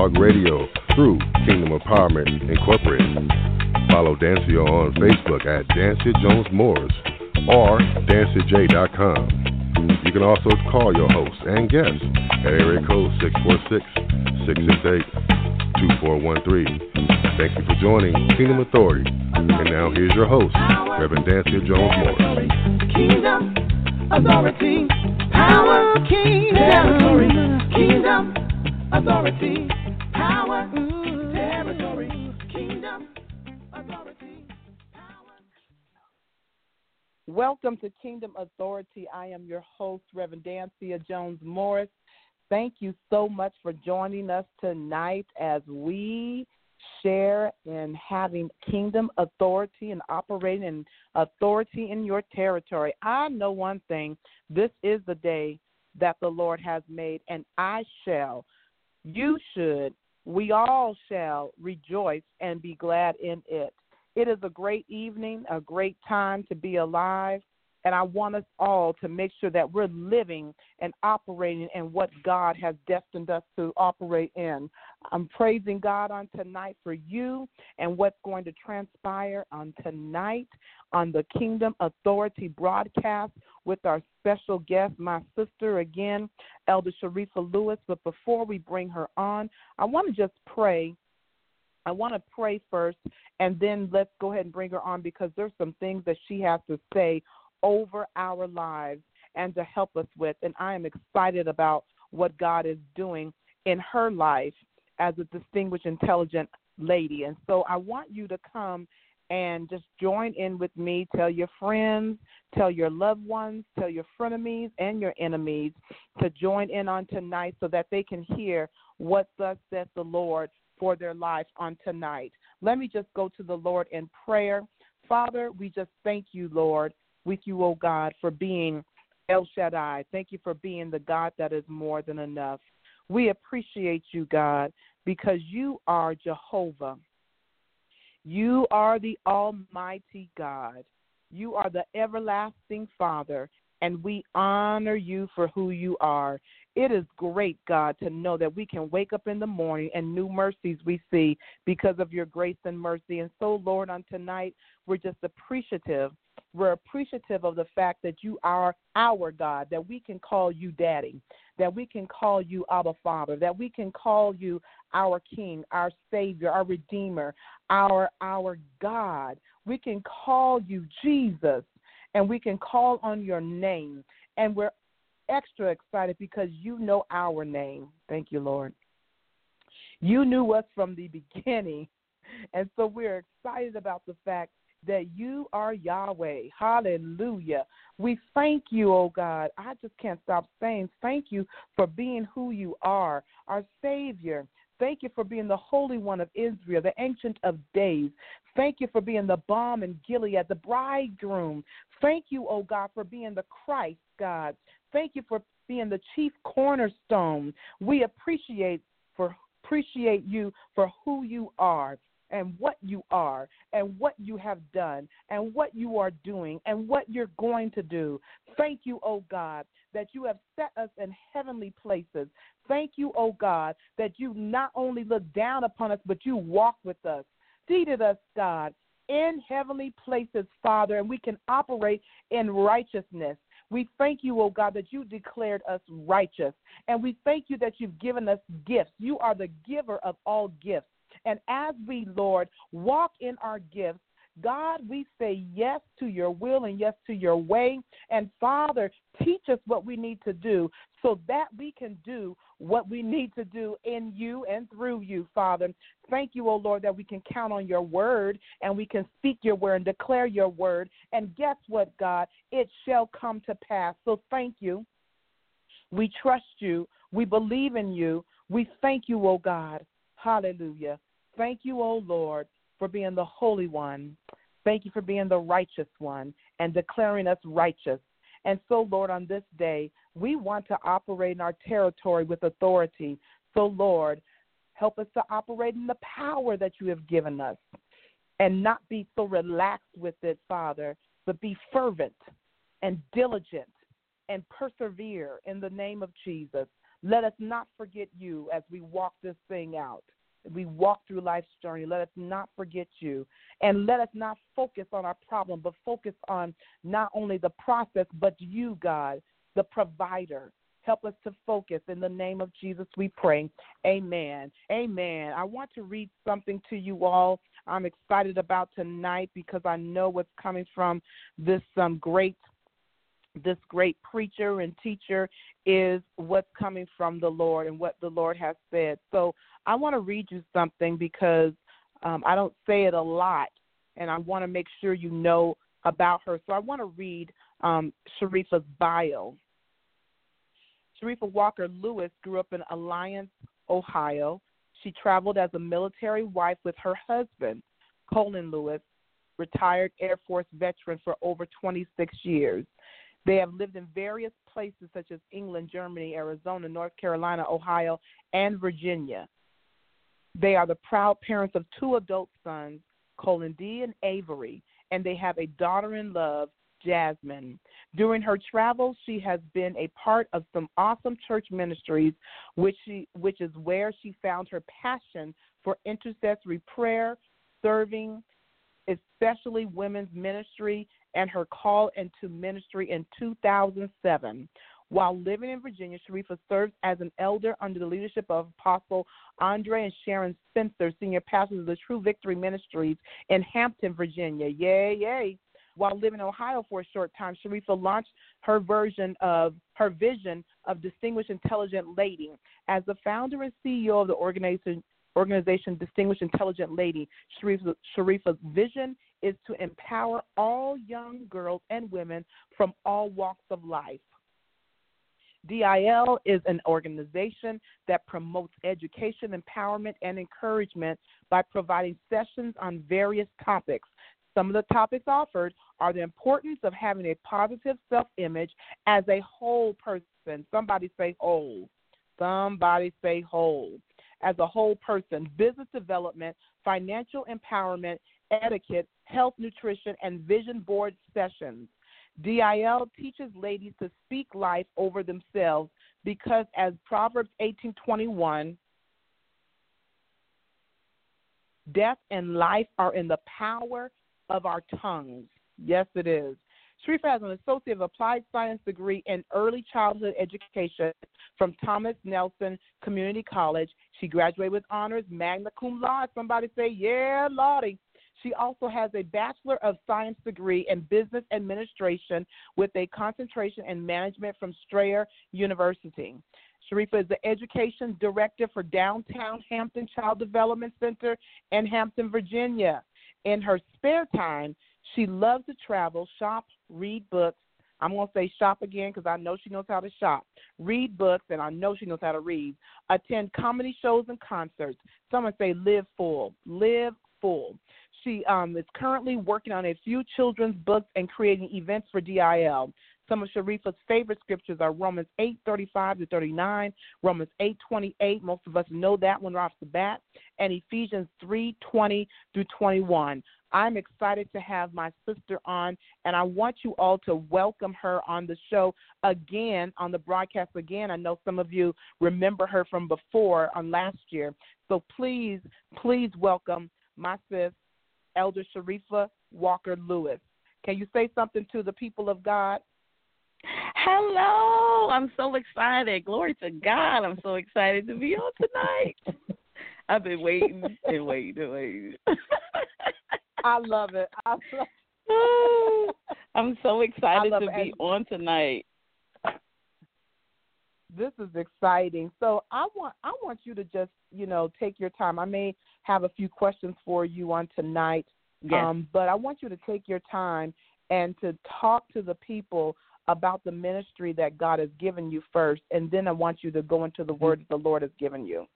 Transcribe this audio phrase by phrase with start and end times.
[0.00, 3.28] Talk Radio through Kingdom Empowerment Incorporated.
[3.92, 6.90] Follow Dansiea on Facebook at Dansiea Jones Morris
[7.46, 7.78] or
[8.08, 9.28] danciaj.com.
[10.02, 12.00] You can also call your host and guests
[12.40, 13.84] at area code 646
[14.48, 15.04] 668
[15.84, 16.80] 2413.
[17.36, 19.04] Thank you for joining Kingdom Authority.
[19.04, 20.56] And now here's your host,
[20.96, 22.48] Reverend Dansiea Jones Morris.
[22.96, 23.52] Kingdom
[24.16, 24.88] Authority,
[25.30, 27.28] Power, King, Territory,
[27.76, 28.32] Kingdom
[28.92, 29.69] Authority,
[37.30, 39.06] Welcome to Kingdom Authority.
[39.14, 41.88] I am your host, Reverend Dansiea Jones Morris.
[42.48, 46.44] Thank you so much for joining us tonight as we
[47.00, 52.94] share in having kingdom authority and operating in authority in your territory.
[53.00, 54.16] I know one thing
[54.52, 55.60] this is the day
[56.00, 58.44] that the Lord has made, and I shall,
[59.04, 63.72] you should, we all shall rejoice and be glad in it.
[64.16, 67.42] It is a great evening, a great time to be alive.
[67.84, 72.10] And I want us all to make sure that we're living and operating in what
[72.22, 74.68] God has destined us to operate in.
[75.12, 77.48] I'm praising God on tonight for you
[77.78, 80.48] and what's going to transpire on tonight
[80.92, 83.32] on the Kingdom Authority broadcast
[83.64, 86.28] with our special guest, my sister again,
[86.68, 87.78] Elder Sharifa Louis.
[87.86, 89.48] But before we bring her on,
[89.78, 90.94] I want to just pray
[91.86, 92.98] I want to pray first,
[93.38, 96.40] and then let's go ahead and bring her on because there's some things that she
[96.40, 97.22] has to say
[97.62, 99.02] over our lives
[99.34, 100.36] and to help us with.
[100.42, 103.32] And I am excited about what God is doing
[103.66, 104.54] in her life
[104.98, 106.48] as a distinguished, intelligent
[106.78, 107.24] lady.
[107.24, 108.86] And so I want you to come
[109.30, 111.06] and just join in with me.
[111.14, 112.18] Tell your friends,
[112.54, 115.72] tell your loved ones, tell your frenemies and your enemies
[116.20, 118.68] to join in on tonight so that they can hear
[118.98, 122.32] what thus says the Lord for their life on tonight.
[122.62, 124.62] Let me just go to the Lord in prayer.
[125.08, 126.92] Father, we just thank you, Lord,
[127.24, 128.82] with you, O God, for being
[129.28, 130.04] El Shaddai.
[130.10, 132.60] Thank you for being the God that is more than enough.
[133.08, 134.72] We appreciate you, God,
[135.04, 136.96] because you are Jehovah.
[138.24, 140.84] You are the Almighty God.
[141.30, 143.48] You are the everlasting Father,
[143.82, 146.40] and we honor you for who you are.
[146.76, 150.14] It is great, God, to know that we can wake up in the morning and
[150.14, 153.18] new mercies we see because of your grace and mercy.
[153.18, 154.54] And so, Lord, on tonight,
[154.86, 156.12] we're just appreciative
[156.52, 160.72] we're appreciative of the fact that you are our God, that we can call you
[160.72, 161.20] Daddy,
[161.58, 164.60] that we can call you Abba Father, that we can call you
[164.92, 167.34] our King, our Savior, our Redeemer,
[167.68, 169.38] our our God.
[169.64, 171.62] We can call you Jesus,
[172.14, 174.04] and we can call on your name,
[174.36, 174.70] and we're
[175.28, 177.88] extra excited because you know our name.
[178.08, 178.72] Thank you, Lord.
[180.00, 181.88] You knew us from the beginning.
[182.54, 184.50] And so we're excited about the fact
[184.86, 186.42] that you are Yahweh.
[186.58, 187.66] Hallelujah.
[187.98, 189.50] We thank you, oh God.
[189.58, 191.46] I just can't stop saying thank you
[191.76, 194.46] for being who you are, our Savior.
[194.80, 198.10] Thank you for being the Holy One of Israel, the Ancient of Days.
[198.56, 201.62] Thank you for being the balm in Gilead, the bridegroom.
[202.00, 204.56] Thank you, oh God, for being the Christ, God.
[204.92, 207.54] Thank you for being the chief cornerstone.
[207.78, 208.80] We appreciate
[209.16, 211.98] for appreciate you for who you are
[212.30, 216.88] and what you are and what you have done and what you are doing and
[216.88, 218.20] what you're going to do.
[218.56, 222.28] Thank you, oh God, that you have set us in heavenly places.
[222.70, 226.76] Thank you, oh God, that you not only look down upon us, but you walk
[226.84, 227.24] with us,
[227.66, 228.72] seated us, God,
[229.08, 232.00] in heavenly places, Father, and we can operate
[232.30, 233.36] in righteousness.
[233.70, 236.54] We thank you, oh God, that you declared us righteous.
[236.86, 238.92] And we thank you that you've given us gifts.
[239.00, 240.86] You are the giver of all gifts.
[241.24, 243.98] And as we, Lord, walk in our gifts,
[244.42, 247.78] God, we say yes to your will and yes to your way.
[248.10, 248.90] And Father,
[249.22, 250.70] teach us what we need to do
[251.02, 255.26] so that we can do what we need to do in you and through you,
[255.34, 255.72] Father.
[256.10, 259.06] Thank you, O oh Lord, that we can count on your word and we can
[259.18, 260.90] speak your word and declare your word.
[261.12, 262.28] And guess what, God?
[262.52, 263.94] It shall come to pass.
[264.04, 264.84] So thank you.
[265.90, 266.86] We trust you.
[267.12, 268.24] We believe in you.
[268.48, 269.84] We thank you, O oh God.
[270.16, 270.98] Hallelujah.
[271.36, 272.46] Thank you, O Lord,
[272.78, 274.16] for being the Holy One.
[274.64, 278.00] Thank you for being the righteous one and declaring us righteous.
[278.44, 283.18] And so, Lord, on this day, we want to operate in our territory with authority.
[283.54, 284.20] So, Lord,
[284.74, 287.56] help us to operate in the power that you have given us.
[288.40, 290.96] and not be so relaxed with it, Father,
[291.26, 292.14] but be fervent
[292.82, 293.68] and diligent
[294.30, 296.66] and persevere in the name of Jesus.
[297.02, 300.04] Let us not forget you as we walk this thing out.
[300.48, 301.86] We walk through life's journey.
[301.86, 303.26] Let us not forget you.
[303.60, 306.54] And let us not focus on our problem, but focus on
[306.84, 309.20] not only the process, but you, God,
[309.54, 310.52] the provider.
[310.82, 311.80] Help us to focus.
[311.88, 313.50] In the name of Jesus, we pray.
[313.86, 314.50] Amen.
[314.72, 315.32] Amen.
[315.36, 317.38] I want to read something to you all.
[317.66, 321.02] I'm excited about tonight because I know what's coming from
[321.38, 322.36] this um, great
[323.44, 325.28] this great preacher and teacher
[325.66, 328.98] is what's coming from the Lord and what the Lord has said.
[329.12, 329.34] So
[329.66, 331.52] I want to read you something because
[332.02, 333.48] um, I don't say it a lot,
[333.96, 336.40] and I want to make sure you know about her.
[336.46, 337.30] So I want to read
[337.60, 339.34] um, Sharifa's bio.
[341.00, 343.30] Sharifa Walker Louis grew up in Alliance,
[343.68, 344.40] Ohio.
[344.82, 347.62] She traveled as a military wife with her husband,
[348.12, 348.80] Colin Louis,
[349.38, 352.64] retired Air Force veteran for over 26 years.
[353.26, 358.00] They have lived in various places such as England, Germany, Arizona, North Carolina, Ohio,
[358.32, 359.28] and Virginia.
[360.34, 362.80] They are the proud parents of two adult sons,
[363.18, 363.82] Colin D.
[363.82, 366.48] and Avery, and they have a daughter in love,
[366.84, 367.58] Jasmine.
[367.94, 372.14] During her travels, she has been a part of some awesome church ministries,
[372.54, 377.18] which she, which is where she found her passion for intercessory prayer,
[377.60, 378.22] serving,
[378.88, 384.48] especially women's ministry, and her call into ministry in 2007.
[384.90, 389.06] While living in Virginia, Sharifa serves as an elder under the leadership of Apostle
[389.38, 392.96] Andre and Sharon Spencer, senior pastors of the True Victory Ministries
[393.28, 394.48] in Hampton, Virginia.
[394.48, 395.38] Yay, yay.
[395.76, 398.10] While living in Ohio for a short time, Sharifa launched
[398.40, 402.32] her version of her vision of Distinguished Intelligent Lady.
[402.66, 404.82] As the founder and CEO of the organization,
[405.16, 407.08] organization Distinguished Intelligent Lady,
[407.42, 412.24] Sharifa, Sharifa's vision is to empower all young girls and women
[412.56, 414.00] from all walks of life.
[415.48, 420.98] DIL is an organization that promotes education, empowerment, and encouragement
[421.30, 423.88] by providing sessions on various topics.
[424.34, 428.50] Some of the topics offered are the importance of having a positive self image
[428.86, 430.46] as a whole person.
[430.50, 431.68] Somebody say whole.
[432.18, 433.72] Somebody say whole.
[434.22, 437.98] As a whole person, business development, financial empowerment,
[438.30, 441.68] etiquette, health, nutrition, and vision board sessions.
[442.22, 445.70] DIL teaches ladies to speak life over themselves
[446.04, 448.56] because as Proverbs 18:21
[451.72, 453.90] death and life are in the power
[454.28, 455.26] of our tongues.
[455.62, 456.36] Yes, it is.
[456.86, 460.92] Sharifa has an Associate of Applied Science degree in Early Childhood Education
[461.36, 463.70] from Thomas Nelson Community College.
[464.00, 466.08] She graduated with honors, magna cum laude.
[466.14, 467.78] Somebody say, yeah, Lottie.
[468.22, 473.84] She also has a Bachelor of Science degree in Business Administration with a concentration in
[473.84, 476.16] management from Strayer University.
[476.70, 481.16] Sharifa is the Education Director for Downtown Hampton Child Development Center
[481.52, 482.82] in Hampton, Virginia.
[483.24, 484.54] In her spare time,
[484.94, 487.38] she loves to travel, shop, read books.
[487.80, 490.26] I'm going to say shop again because I know she knows how to shop.
[490.58, 492.54] Read books, and I know she knows how to read.
[492.90, 494.76] Attend comedy shows and concerts.
[495.10, 496.34] Someone say live full.
[496.46, 497.56] Live full.
[498.04, 502.72] She um, is currently working on a few children's books and creating events for DIL.
[503.08, 506.72] Some of Sharifa's favorite scriptures are Romans 8, 35 to 39,
[507.02, 508.22] Romans 8, 28.
[508.22, 510.00] Most of us know that one right off the bat,
[510.38, 513.20] and Ephesians 3, 20 through 21.
[513.52, 518.00] I'm excited to have my sister on, and I want you all to welcome her
[518.08, 520.90] on the show again, on the broadcast again.
[520.90, 524.34] I know some of you remember her from before on last year.
[524.68, 525.40] So please,
[525.76, 527.52] please welcome my sis,
[528.16, 530.18] Elder Sharifa Walker Louis.
[530.64, 532.60] Can you say something to the people of God?
[533.74, 536.04] Hello, I'm so excited.
[536.04, 537.04] Glory to God.
[537.04, 538.96] I'm so excited to be on tonight.
[539.88, 541.94] I've been waiting and waiting and waiting.
[543.44, 544.08] I love it.
[544.26, 544.66] I love
[546.34, 548.66] I'm so excited to be on tonight.
[550.96, 552.10] This is exciting.
[552.20, 555.18] So I want I want you to just, you know, take your time.
[555.18, 558.06] I may have a few questions for you on tonight.
[558.42, 558.64] Yes.
[558.64, 560.54] Um, but I want you to take your time
[560.90, 562.76] and to talk to the people
[563.08, 566.62] about the ministry that God has given you first, and then I want you to
[566.62, 567.24] go into the Mm-hmm.
[567.24, 568.46] word that the Lord has given you.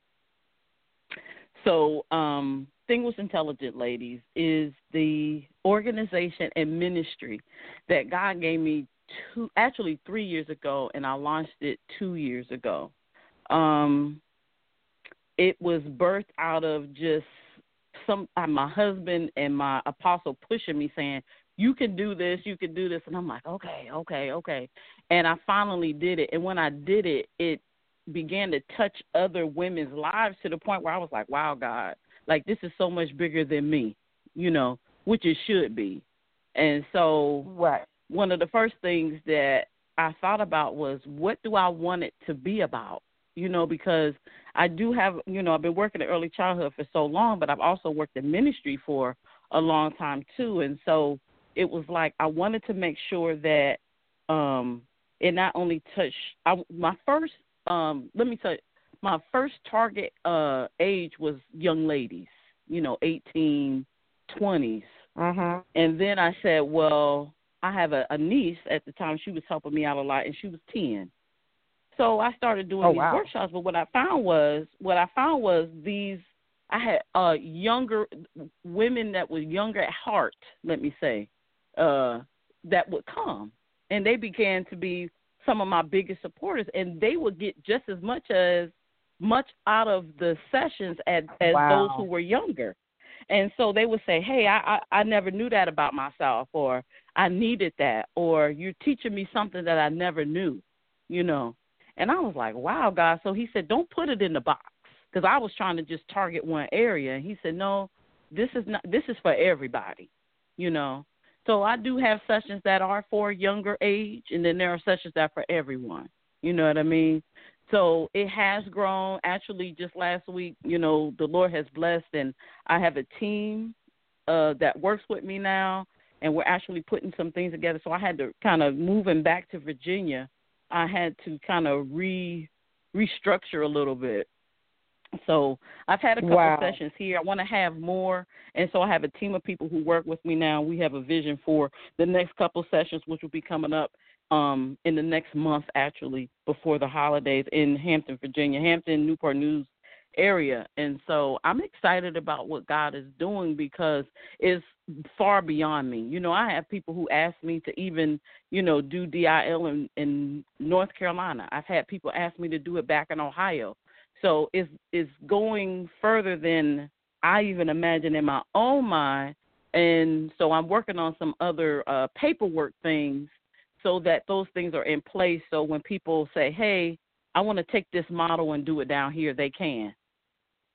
[1.64, 7.40] So, um, Distinguished Intelligent Ladies is the organization and ministry
[7.88, 8.86] that God gave me
[9.34, 12.90] two, actually three years ago, and I launched it two years ago.
[13.48, 14.20] Um,
[15.38, 17.24] it was birthed out of just
[18.06, 21.22] some uh, my husband and my apostle pushing me saying
[21.56, 24.68] you can do this you can do this and i'm like okay okay okay
[25.10, 27.60] and i finally did it and when i did it it
[28.12, 31.94] began to touch other women's lives to the point where i was like wow god
[32.26, 33.96] like this is so much bigger than me
[34.34, 36.02] you know which it should be.
[36.54, 37.82] And so right.
[38.08, 39.66] one of the first things that
[39.96, 43.02] i thought about was what do i want it to be about?
[43.36, 44.14] You know, because
[44.54, 47.50] I do have, you know, I've been working in early childhood for so long, but
[47.50, 49.16] I've also worked in ministry for
[49.50, 50.60] a long time too.
[50.60, 51.18] And so
[51.56, 53.78] it was like I wanted to make sure that
[54.28, 54.82] um
[55.20, 56.14] it not only touched
[56.46, 57.32] I, my first
[57.66, 58.58] um let me tell you
[59.04, 62.26] my first target uh age was young ladies,
[62.66, 63.84] you know, 18,
[64.40, 64.82] 20s.
[65.16, 65.62] Mhm.
[65.74, 69.18] And then I said, well, I have a, a niece at the time.
[69.22, 71.10] She was helping me out a lot, and she was ten.
[71.96, 73.14] So I started doing oh, these wow.
[73.14, 73.52] workshops.
[73.52, 76.18] But what I found was, what I found was these.
[76.70, 78.06] I had uh younger
[78.64, 80.34] women that were younger at heart.
[80.64, 81.28] Let me say,
[81.76, 82.20] uh,
[82.64, 83.52] that would come,
[83.90, 85.10] and they began to be
[85.46, 88.70] some of my biggest supporters, and they would get just as much as
[89.20, 91.68] much out of the sessions as as wow.
[91.68, 92.74] those who were younger.
[93.30, 96.84] And so they would say, "Hey, I, I I never knew that about myself," or
[97.16, 100.60] "I needed that," or "You're teaching me something that I never knew,"
[101.08, 101.54] you know.
[101.96, 103.20] And I was like, wow, God.
[103.22, 104.66] So he said, don't put it in the box
[105.12, 107.14] because I was trying to just target one area.
[107.14, 107.90] And he said, no,
[108.32, 108.82] this is not.
[108.90, 110.10] This is for everybody,
[110.56, 111.04] you know.
[111.46, 115.12] So I do have sessions that are for younger age, and then there are sessions
[115.14, 116.08] that are for everyone.
[116.42, 117.22] You know what I mean?
[117.70, 119.18] So it has grown.
[119.24, 122.34] Actually, just last week, you know, the Lord has blessed, and
[122.66, 123.74] I have a team
[124.28, 125.86] uh, that works with me now,
[126.22, 127.80] and we're actually putting some things together.
[127.82, 130.28] So I had to kind of moving back to Virginia
[130.74, 132.48] I had to kind of re
[132.94, 134.28] restructure a little bit.
[135.26, 136.58] So I've had a couple wow.
[136.60, 137.18] sessions here.
[137.18, 140.04] I want to have more, and so I have a team of people who work
[140.06, 140.60] with me now.
[140.60, 143.92] We have a vision for the next couple sessions, which will be coming up
[144.30, 149.66] um, in the next month, actually, before the holidays in Hampton, Virginia, Hampton, Newport News
[150.16, 150.66] area.
[150.76, 154.04] And so I'm excited about what God is doing because
[154.38, 154.64] it's
[155.16, 156.00] far beyond me.
[156.00, 159.88] You know, I have people who ask me to even, you know, do DIL in,
[159.96, 161.48] in North Carolina.
[161.52, 163.76] I've had people ask me to do it back in Ohio.
[164.22, 166.88] So it's it's going further than
[167.22, 169.34] I even imagine in my own mind.
[169.74, 173.28] And so I'm working on some other uh, paperwork things
[173.84, 175.40] so that those things are in place.
[175.50, 176.98] So when people say, "Hey,
[177.36, 179.94] I want to take this model and do it down here," they can.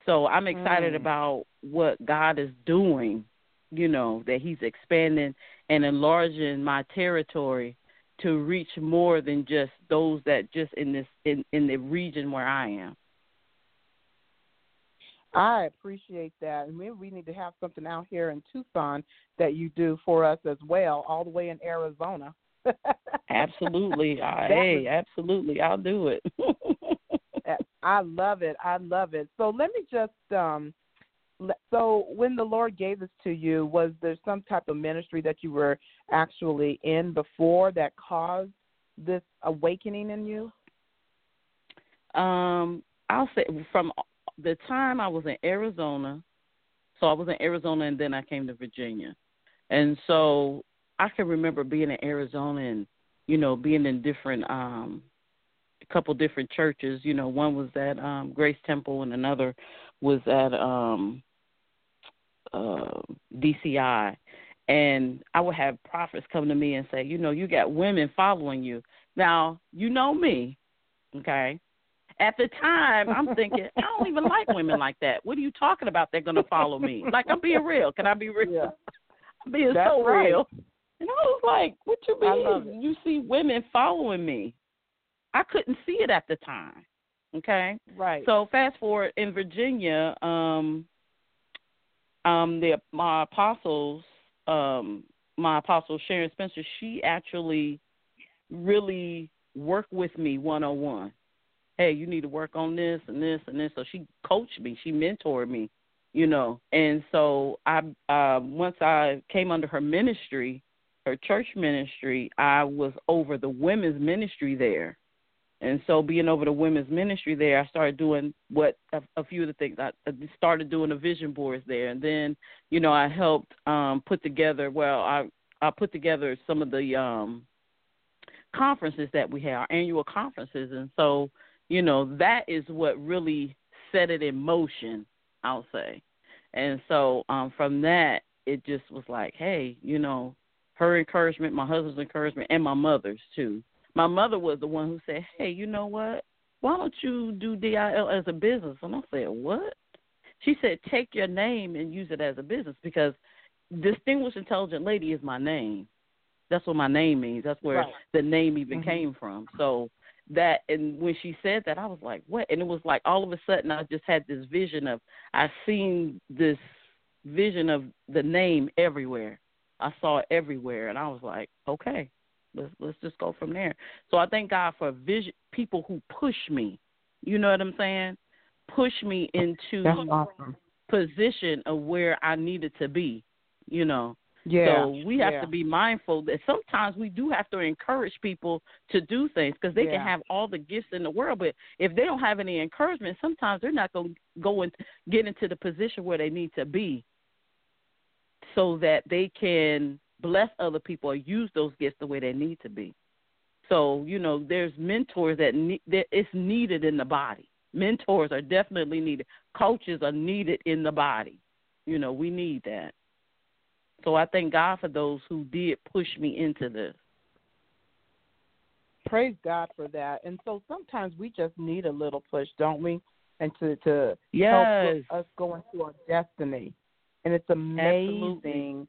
[0.06, 0.98] So I'm excited mm.
[0.98, 3.26] about what God is doing,
[3.72, 5.36] you know, that He's expanding
[5.68, 7.76] and enlarging my territory
[8.22, 12.48] to reach more than just those that just in this in, in the region where
[12.48, 12.96] I am.
[15.34, 16.68] I appreciate that.
[16.68, 19.04] And maybe we need to have something out here in Tucson
[19.38, 22.34] that you do for us as well, all the way in Arizona.
[23.30, 24.22] Absolutely.
[24.24, 25.62] I, hey, absolutely.
[25.62, 26.24] I'll do it.
[27.84, 28.58] I love it.
[28.64, 29.28] I love it.
[29.38, 30.74] So let me just um
[31.72, 35.38] so when the Lord gave this to you, was there some type of ministry that
[35.42, 35.80] you were
[36.12, 38.52] actually in before that caused
[38.98, 40.52] this awakening in you?
[42.20, 43.94] Um, I'll say from
[44.42, 46.22] the time I was in Arizona,
[47.00, 49.16] so I was in Arizona and then I came to Virginia.
[49.70, 50.64] And so
[51.00, 52.88] I can remember being in Arizona and,
[53.28, 55.02] you know, being in different um
[55.92, 57.02] couple different churches.
[57.04, 59.56] You know, one was at um, Grace Temple, and another
[60.02, 61.22] was at um,
[62.54, 63.02] uh,
[63.38, 64.16] DCI.
[64.68, 68.10] And I would have prophets come to me and say, you know, you got women
[68.16, 68.84] following you.
[69.16, 70.58] Now, you know me,
[71.16, 71.60] okay?
[72.20, 75.26] At the time, I'm thinking, I don't even like women like that.
[75.26, 76.10] What are you talking about?
[76.12, 77.04] They're going to follow me.
[77.12, 77.92] Like, I'm being real.
[77.92, 78.52] Can I be real?
[78.52, 78.68] Yeah.
[79.46, 80.28] I'm being That's so right.
[80.28, 80.48] real.
[81.00, 82.82] And I was like, what you mean?
[82.82, 84.54] You see women following me.
[85.34, 86.86] I couldn't see it at the time.
[87.36, 87.78] Okay.
[87.96, 88.24] Right.
[88.26, 90.86] So fast forward in Virginia, um,
[92.26, 94.04] um, the my apostles,
[94.48, 95.04] um,
[95.38, 97.80] my apostle Sharon Spencer, she actually
[98.52, 101.14] really worked with me one on one.
[101.78, 103.72] Hey, you need to work on this and this and this.
[103.76, 105.70] So she coached me, she mentored me,
[106.14, 106.60] you know.
[106.74, 107.80] And so I
[108.10, 110.64] uh once I came under her ministry,
[111.10, 114.98] her church ministry, I was over the women's ministry there.
[115.62, 119.42] And so, being over the women's ministry there, I started doing what a, a few
[119.42, 119.78] of the things.
[119.78, 119.92] I,
[120.38, 122.38] started doing the vision boards there, and then,
[122.70, 124.72] you know, I helped um, put together.
[124.72, 125.28] Well, I
[125.62, 127.44] I put together some of the um,
[128.56, 131.30] conferences that we have, our annual conferences, and so,
[131.68, 133.54] you know, that is what really
[133.92, 135.06] set it in motion.
[135.44, 136.02] I'll say,
[136.54, 140.36] And so um from that it just was like, hey, you know,
[140.80, 143.62] her encouragement, my husband's encouragement, and my mother's too.
[143.96, 146.24] My mother was the one who said, hey, you know what?
[146.62, 148.78] Why don't you do DIL as a business?
[148.82, 149.74] And I said, what?
[150.40, 153.14] She said, take your name and use it as a business because
[153.82, 155.86] Distinguished Intelligent Lady is my name.
[156.50, 157.44] That's what my name means.
[157.44, 157.94] That's where right.
[158.14, 158.90] the name even mm-hmm.
[158.90, 159.48] came from.
[159.58, 159.90] So
[160.32, 162.46] that and when she said that I was like, What?
[162.50, 165.02] And it was like all of a sudden I just had this vision of
[165.34, 166.58] I seen this
[167.26, 169.40] vision of the name everywhere.
[169.80, 172.10] I saw it everywhere and I was like, Okay,
[172.56, 173.76] let's let's just go from there.
[174.12, 176.80] So I thank God for vision people who push me.
[177.24, 178.18] You know what I'm saying?
[178.74, 180.56] Push me into awesome.
[180.90, 183.24] position of where I needed to be,
[183.68, 184.16] you know.
[184.46, 184.84] Yeah.
[184.84, 185.42] So we have yeah.
[185.42, 189.76] to be mindful that sometimes we do have to encourage people to do things because
[189.76, 189.98] they yeah.
[189.98, 193.18] can have all the gifts in the world, but if they don't have any encouragement,
[193.22, 194.72] sometimes they're not going to go and
[195.12, 197.04] get into the position where they need to be,
[198.56, 202.60] so that they can bless other people or use those gifts the way they need
[202.62, 202.94] to be.
[203.70, 207.48] So you know, there's mentors that ne- that it's needed in the body.
[207.74, 209.28] Mentors are definitely needed.
[209.56, 211.38] Coaches are needed in the body.
[211.86, 212.94] You know, we need that.
[214.04, 216.96] So I thank God for those who did push me into this.
[219.06, 220.22] Praise God for that.
[220.24, 223.02] And so sometimes we just need a little push, don't we?
[223.40, 225.04] And to to yes.
[225.10, 226.74] help us go into our destiny.
[227.26, 228.88] And it's amazing Absolutely.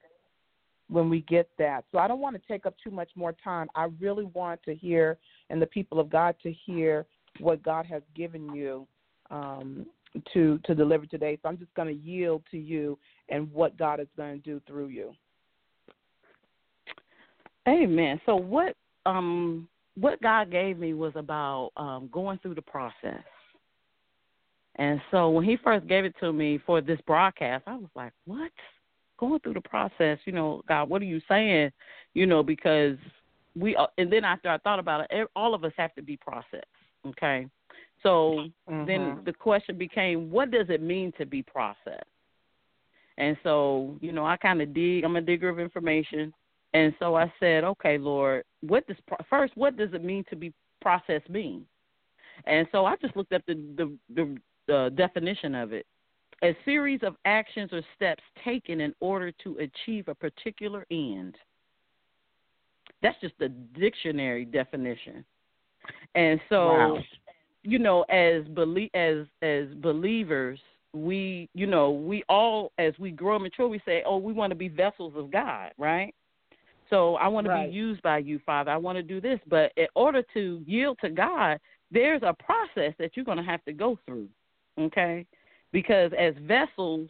[0.88, 1.84] when we get that.
[1.92, 3.68] So I don't want to take up too much more time.
[3.74, 5.18] I really want to hear
[5.50, 7.06] and the people of God to hear
[7.38, 8.86] what God has given you
[9.30, 9.86] um,
[10.32, 11.38] to to deliver today.
[11.42, 14.60] So I'm just going to yield to you and what God is going to do
[14.66, 15.12] through you.
[17.68, 18.20] Amen.
[18.26, 23.22] So what um what God gave me was about um going through the process.
[24.80, 28.12] And so when he first gave it to me for this broadcast, I was like,
[28.24, 28.50] "What?
[29.18, 31.70] Going through the process, you know, God, what are you saying?"
[32.14, 32.96] You know, because
[33.54, 36.16] we uh, and then after I thought about it, all of us have to be
[36.16, 36.64] processed,
[37.06, 37.46] okay?
[38.02, 38.86] So mm-hmm.
[38.86, 42.04] then the question became, what does it mean to be processed?
[43.18, 45.04] And so, you know, I kind of dig.
[45.04, 46.32] I'm a digger of information,
[46.72, 48.96] and so I said, okay, Lord, what does
[49.28, 49.54] first?
[49.58, 51.66] What does it mean to be processed mean?
[52.46, 54.38] And so I just looked up the the, the,
[54.70, 55.84] the definition of it:
[56.42, 61.34] a series of actions or steps taken in order to achieve a particular end.
[63.02, 65.24] That's just the dictionary definition.
[66.14, 66.98] And so, wow.
[67.62, 70.60] you know, as belie- as as believers,
[70.92, 74.50] we, you know, we all, as we grow and mature, we say, oh, we want
[74.50, 76.14] to be vessels of God, right?
[76.90, 77.66] So I want right.
[77.66, 78.70] to be used by you, Father.
[78.70, 79.38] I want to do this.
[79.48, 81.58] But in order to yield to God,
[81.92, 84.28] there's a process that you're going to have to go through,
[84.80, 85.26] okay?
[85.72, 87.08] Because as vessels,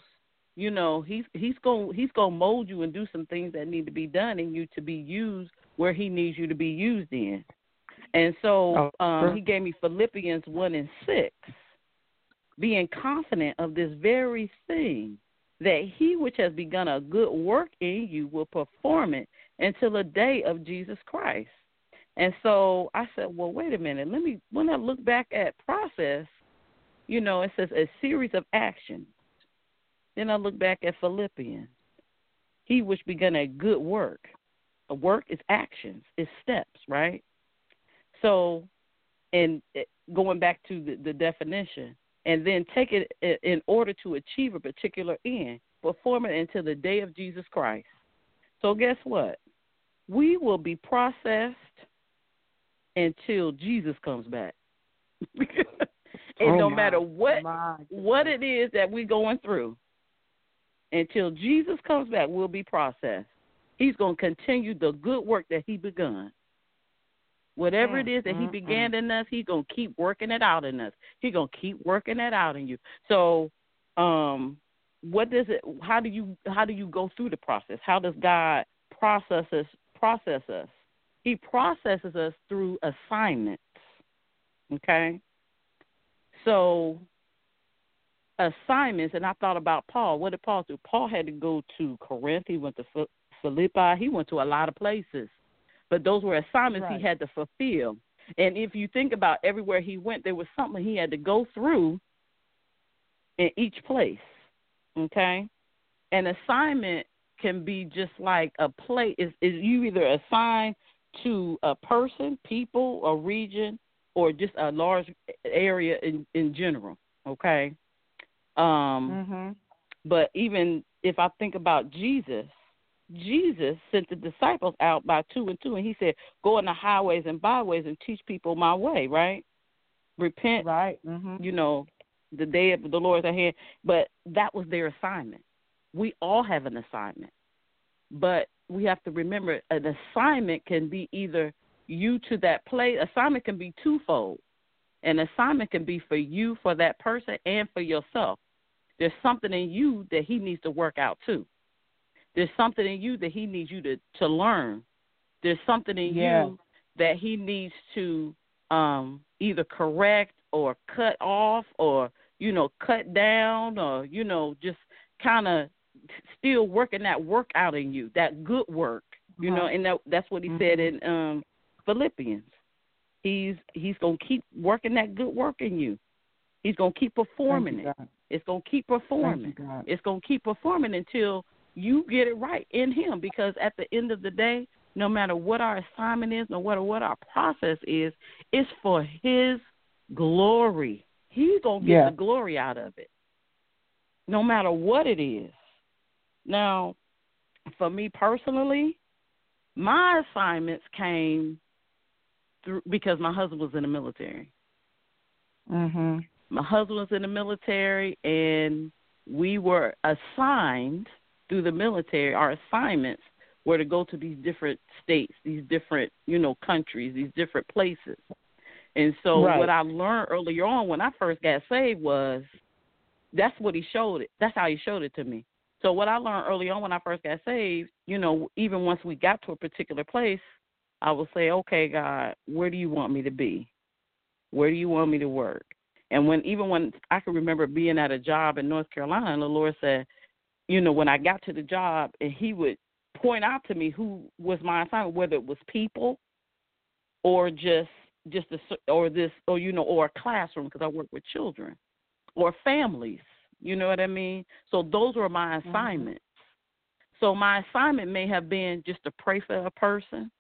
[0.56, 3.68] you know, he's he's going he's going to mold you and do some things that
[3.68, 6.66] need to be done in you to be used where he needs you to be
[6.66, 7.44] used in.
[8.12, 11.30] And so oh, um, he gave me Philippians 1 and 6
[12.61, 15.18] being confident of this very thing,
[15.61, 19.28] that he which has begun a good work in you will perform it
[19.59, 21.48] until the day of Jesus Christ.
[22.16, 24.09] And so I said, well, wait a minute.
[24.09, 26.26] Let me, when I look back at process,
[27.10, 29.08] you know, it says a series of actions.
[30.14, 31.66] Then I look back at Philippians.
[32.62, 34.28] He which begun a good work.
[34.90, 37.24] A work is actions, is steps, right?
[38.22, 38.62] So,
[39.32, 39.60] and
[40.14, 41.96] going back to the, the definition,
[42.26, 43.10] and then take it
[43.42, 47.86] in order to achieve a particular end, perform it until the day of Jesus Christ.
[48.62, 49.40] So, guess what?
[50.08, 51.56] We will be processed
[52.94, 54.54] until Jesus comes back.
[56.40, 57.42] and oh no my, matter what
[57.88, 59.76] what it is that we're going through,
[60.92, 63.26] until Jesus comes back, we'll be processed.
[63.76, 66.33] He's going to continue the good work that He begun.
[67.57, 68.98] Whatever it mm, is that he mm, began mm.
[68.98, 70.92] in us, he's gonna keep working it out in us.
[71.18, 72.79] He's gonna keep working it out in you.
[73.07, 73.50] So,
[73.98, 74.57] um,
[75.03, 75.61] what does it?
[75.83, 77.79] How do you how do you go through the process?
[77.83, 78.64] How does God
[78.98, 79.66] process us?
[79.94, 80.68] Process us.
[81.22, 83.62] He processes us through assignments.
[84.72, 85.20] Okay.
[86.44, 86.98] So
[88.38, 90.18] assignments, and I thought about Paul.
[90.18, 90.79] What did Paul do?
[90.85, 92.46] Paul had to go to Corinth.
[92.48, 93.07] He went to
[93.42, 93.94] Philippi.
[93.98, 95.29] He went to a lot of places
[95.90, 96.98] but those were assignments right.
[96.98, 97.96] he had to fulfill.
[98.38, 101.46] And if you think about everywhere he went, there was something he had to go
[101.53, 102.00] through
[103.38, 104.18] in each place.
[104.96, 105.48] Okay?
[106.12, 107.07] An assignment
[107.40, 110.74] can be just like a place is, is you either assign
[111.24, 113.79] to a person, people, a region,
[114.14, 115.12] or just a large
[115.44, 116.96] area in, in general.
[117.26, 117.74] Okay.
[118.56, 119.50] Um mm-hmm.
[120.04, 122.46] But even if I think about Jesus,
[123.12, 126.72] Jesus sent the disciples out by two and two, and he said, "Go in the
[126.72, 129.44] highways and byways and teach people my way." Right?
[130.18, 130.66] Repent.
[130.66, 130.98] Right.
[131.04, 131.86] hmm You know,
[132.36, 133.54] the day of the Lord's at hand.
[133.84, 135.42] But that was their assignment.
[135.94, 137.32] We all have an assignment,
[138.10, 141.52] but we have to remember an assignment can be either
[141.90, 142.98] you to that place.
[143.11, 144.38] Assignment can be twofold.
[145.03, 148.38] An assignment can be for you, for that person, and for yourself.
[148.98, 151.46] There's something in you that he needs to work out too.
[152.35, 154.83] There's something in you that he needs you to to learn.
[155.42, 156.44] There's something in Yeah.
[156.44, 156.59] you
[156.96, 158.35] that he needs to
[158.70, 164.79] um either correct or cut off or you know cut down or you know just
[165.22, 165.68] kind of
[166.38, 169.05] still working that work out in you that good work
[169.40, 169.74] you know Uh-huh.
[169.74, 171.42] and that that's what he said in um
[171.92, 172.42] philippians.
[173.22, 175.98] He's he's going to keep working that good work in you.
[176.62, 177.96] He's going to keep performing you, it.
[177.96, 178.18] God.
[178.31, 179.55] it's going to keep performing.
[179.59, 183.72] You, it's going to keep performing until you get it right in him because at
[183.76, 187.16] the end of the day no matter what our assignment is no matter what our
[187.33, 188.12] process is
[188.53, 189.61] it's for his
[190.14, 191.05] glory.
[191.29, 192.11] He's going to get Yeah.
[192.11, 193.09] the glory out of it
[194.26, 195.53] no matter what it is.
[196.44, 196.96] Now
[197.79, 198.98] for me personally
[199.76, 201.59] my assignments came
[202.64, 204.50] through because my husband was in the military
[205.70, 206.26] Mhm.
[206.50, 208.90] my husband was in the military and
[209.30, 211.08] we were assigned
[211.48, 213.22] through the military our assignments
[213.64, 218.16] were to go to these different states these different you know countries these different places
[218.96, 219.58] and so Right.
[219.58, 222.42] what i learned earlier on when i first got saved was
[223.32, 225.44] that's what he showed it that's how he showed it to me
[225.82, 229.00] so what i learned early on when i first got saved you know even once
[229.04, 230.40] we got to a particular place
[231.02, 233.70] i would say okay god where do you want me to be
[234.50, 235.64] where do you want me to work
[236.10, 239.42] and when even when I can remember being at a job in North Carolina, and
[239.42, 240.06] the Lord said,
[240.68, 242.76] you know, when I got to the job, and He would
[243.16, 246.18] point out to me who was my assignment, whether it was people
[247.22, 247.88] or just
[248.28, 251.76] just a, or this or you know or a classroom because I work with children
[252.34, 253.20] or families.
[253.60, 254.44] You know what I mean?
[254.70, 255.68] So those were my mm-hmm.
[255.68, 256.24] assignments.
[257.20, 260.30] So my assignment may have been just to pray for a person.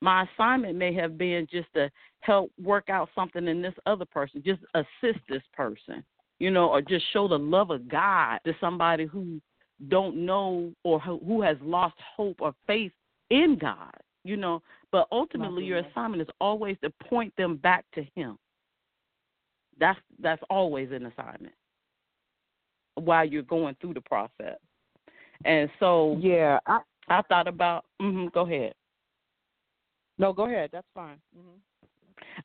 [0.00, 4.42] My assignment may have been just to help work out something in this other person,
[4.44, 6.04] just assist this person,
[6.38, 9.40] you know, or just show the love of God to somebody who
[9.88, 12.92] don't know or who has lost hope or faith
[13.30, 14.62] in God, you know.
[14.90, 18.38] But ultimately, your assignment is always to point them back to Him.
[19.78, 21.54] That's that's always an assignment
[22.94, 24.58] while you're going through the process.
[25.44, 26.58] And so Yeah.
[26.66, 27.84] I, I thought about.
[28.00, 28.74] hmm go ahead.
[30.18, 30.70] No, go ahead.
[30.72, 31.18] That's fine.
[31.34, 31.56] hmm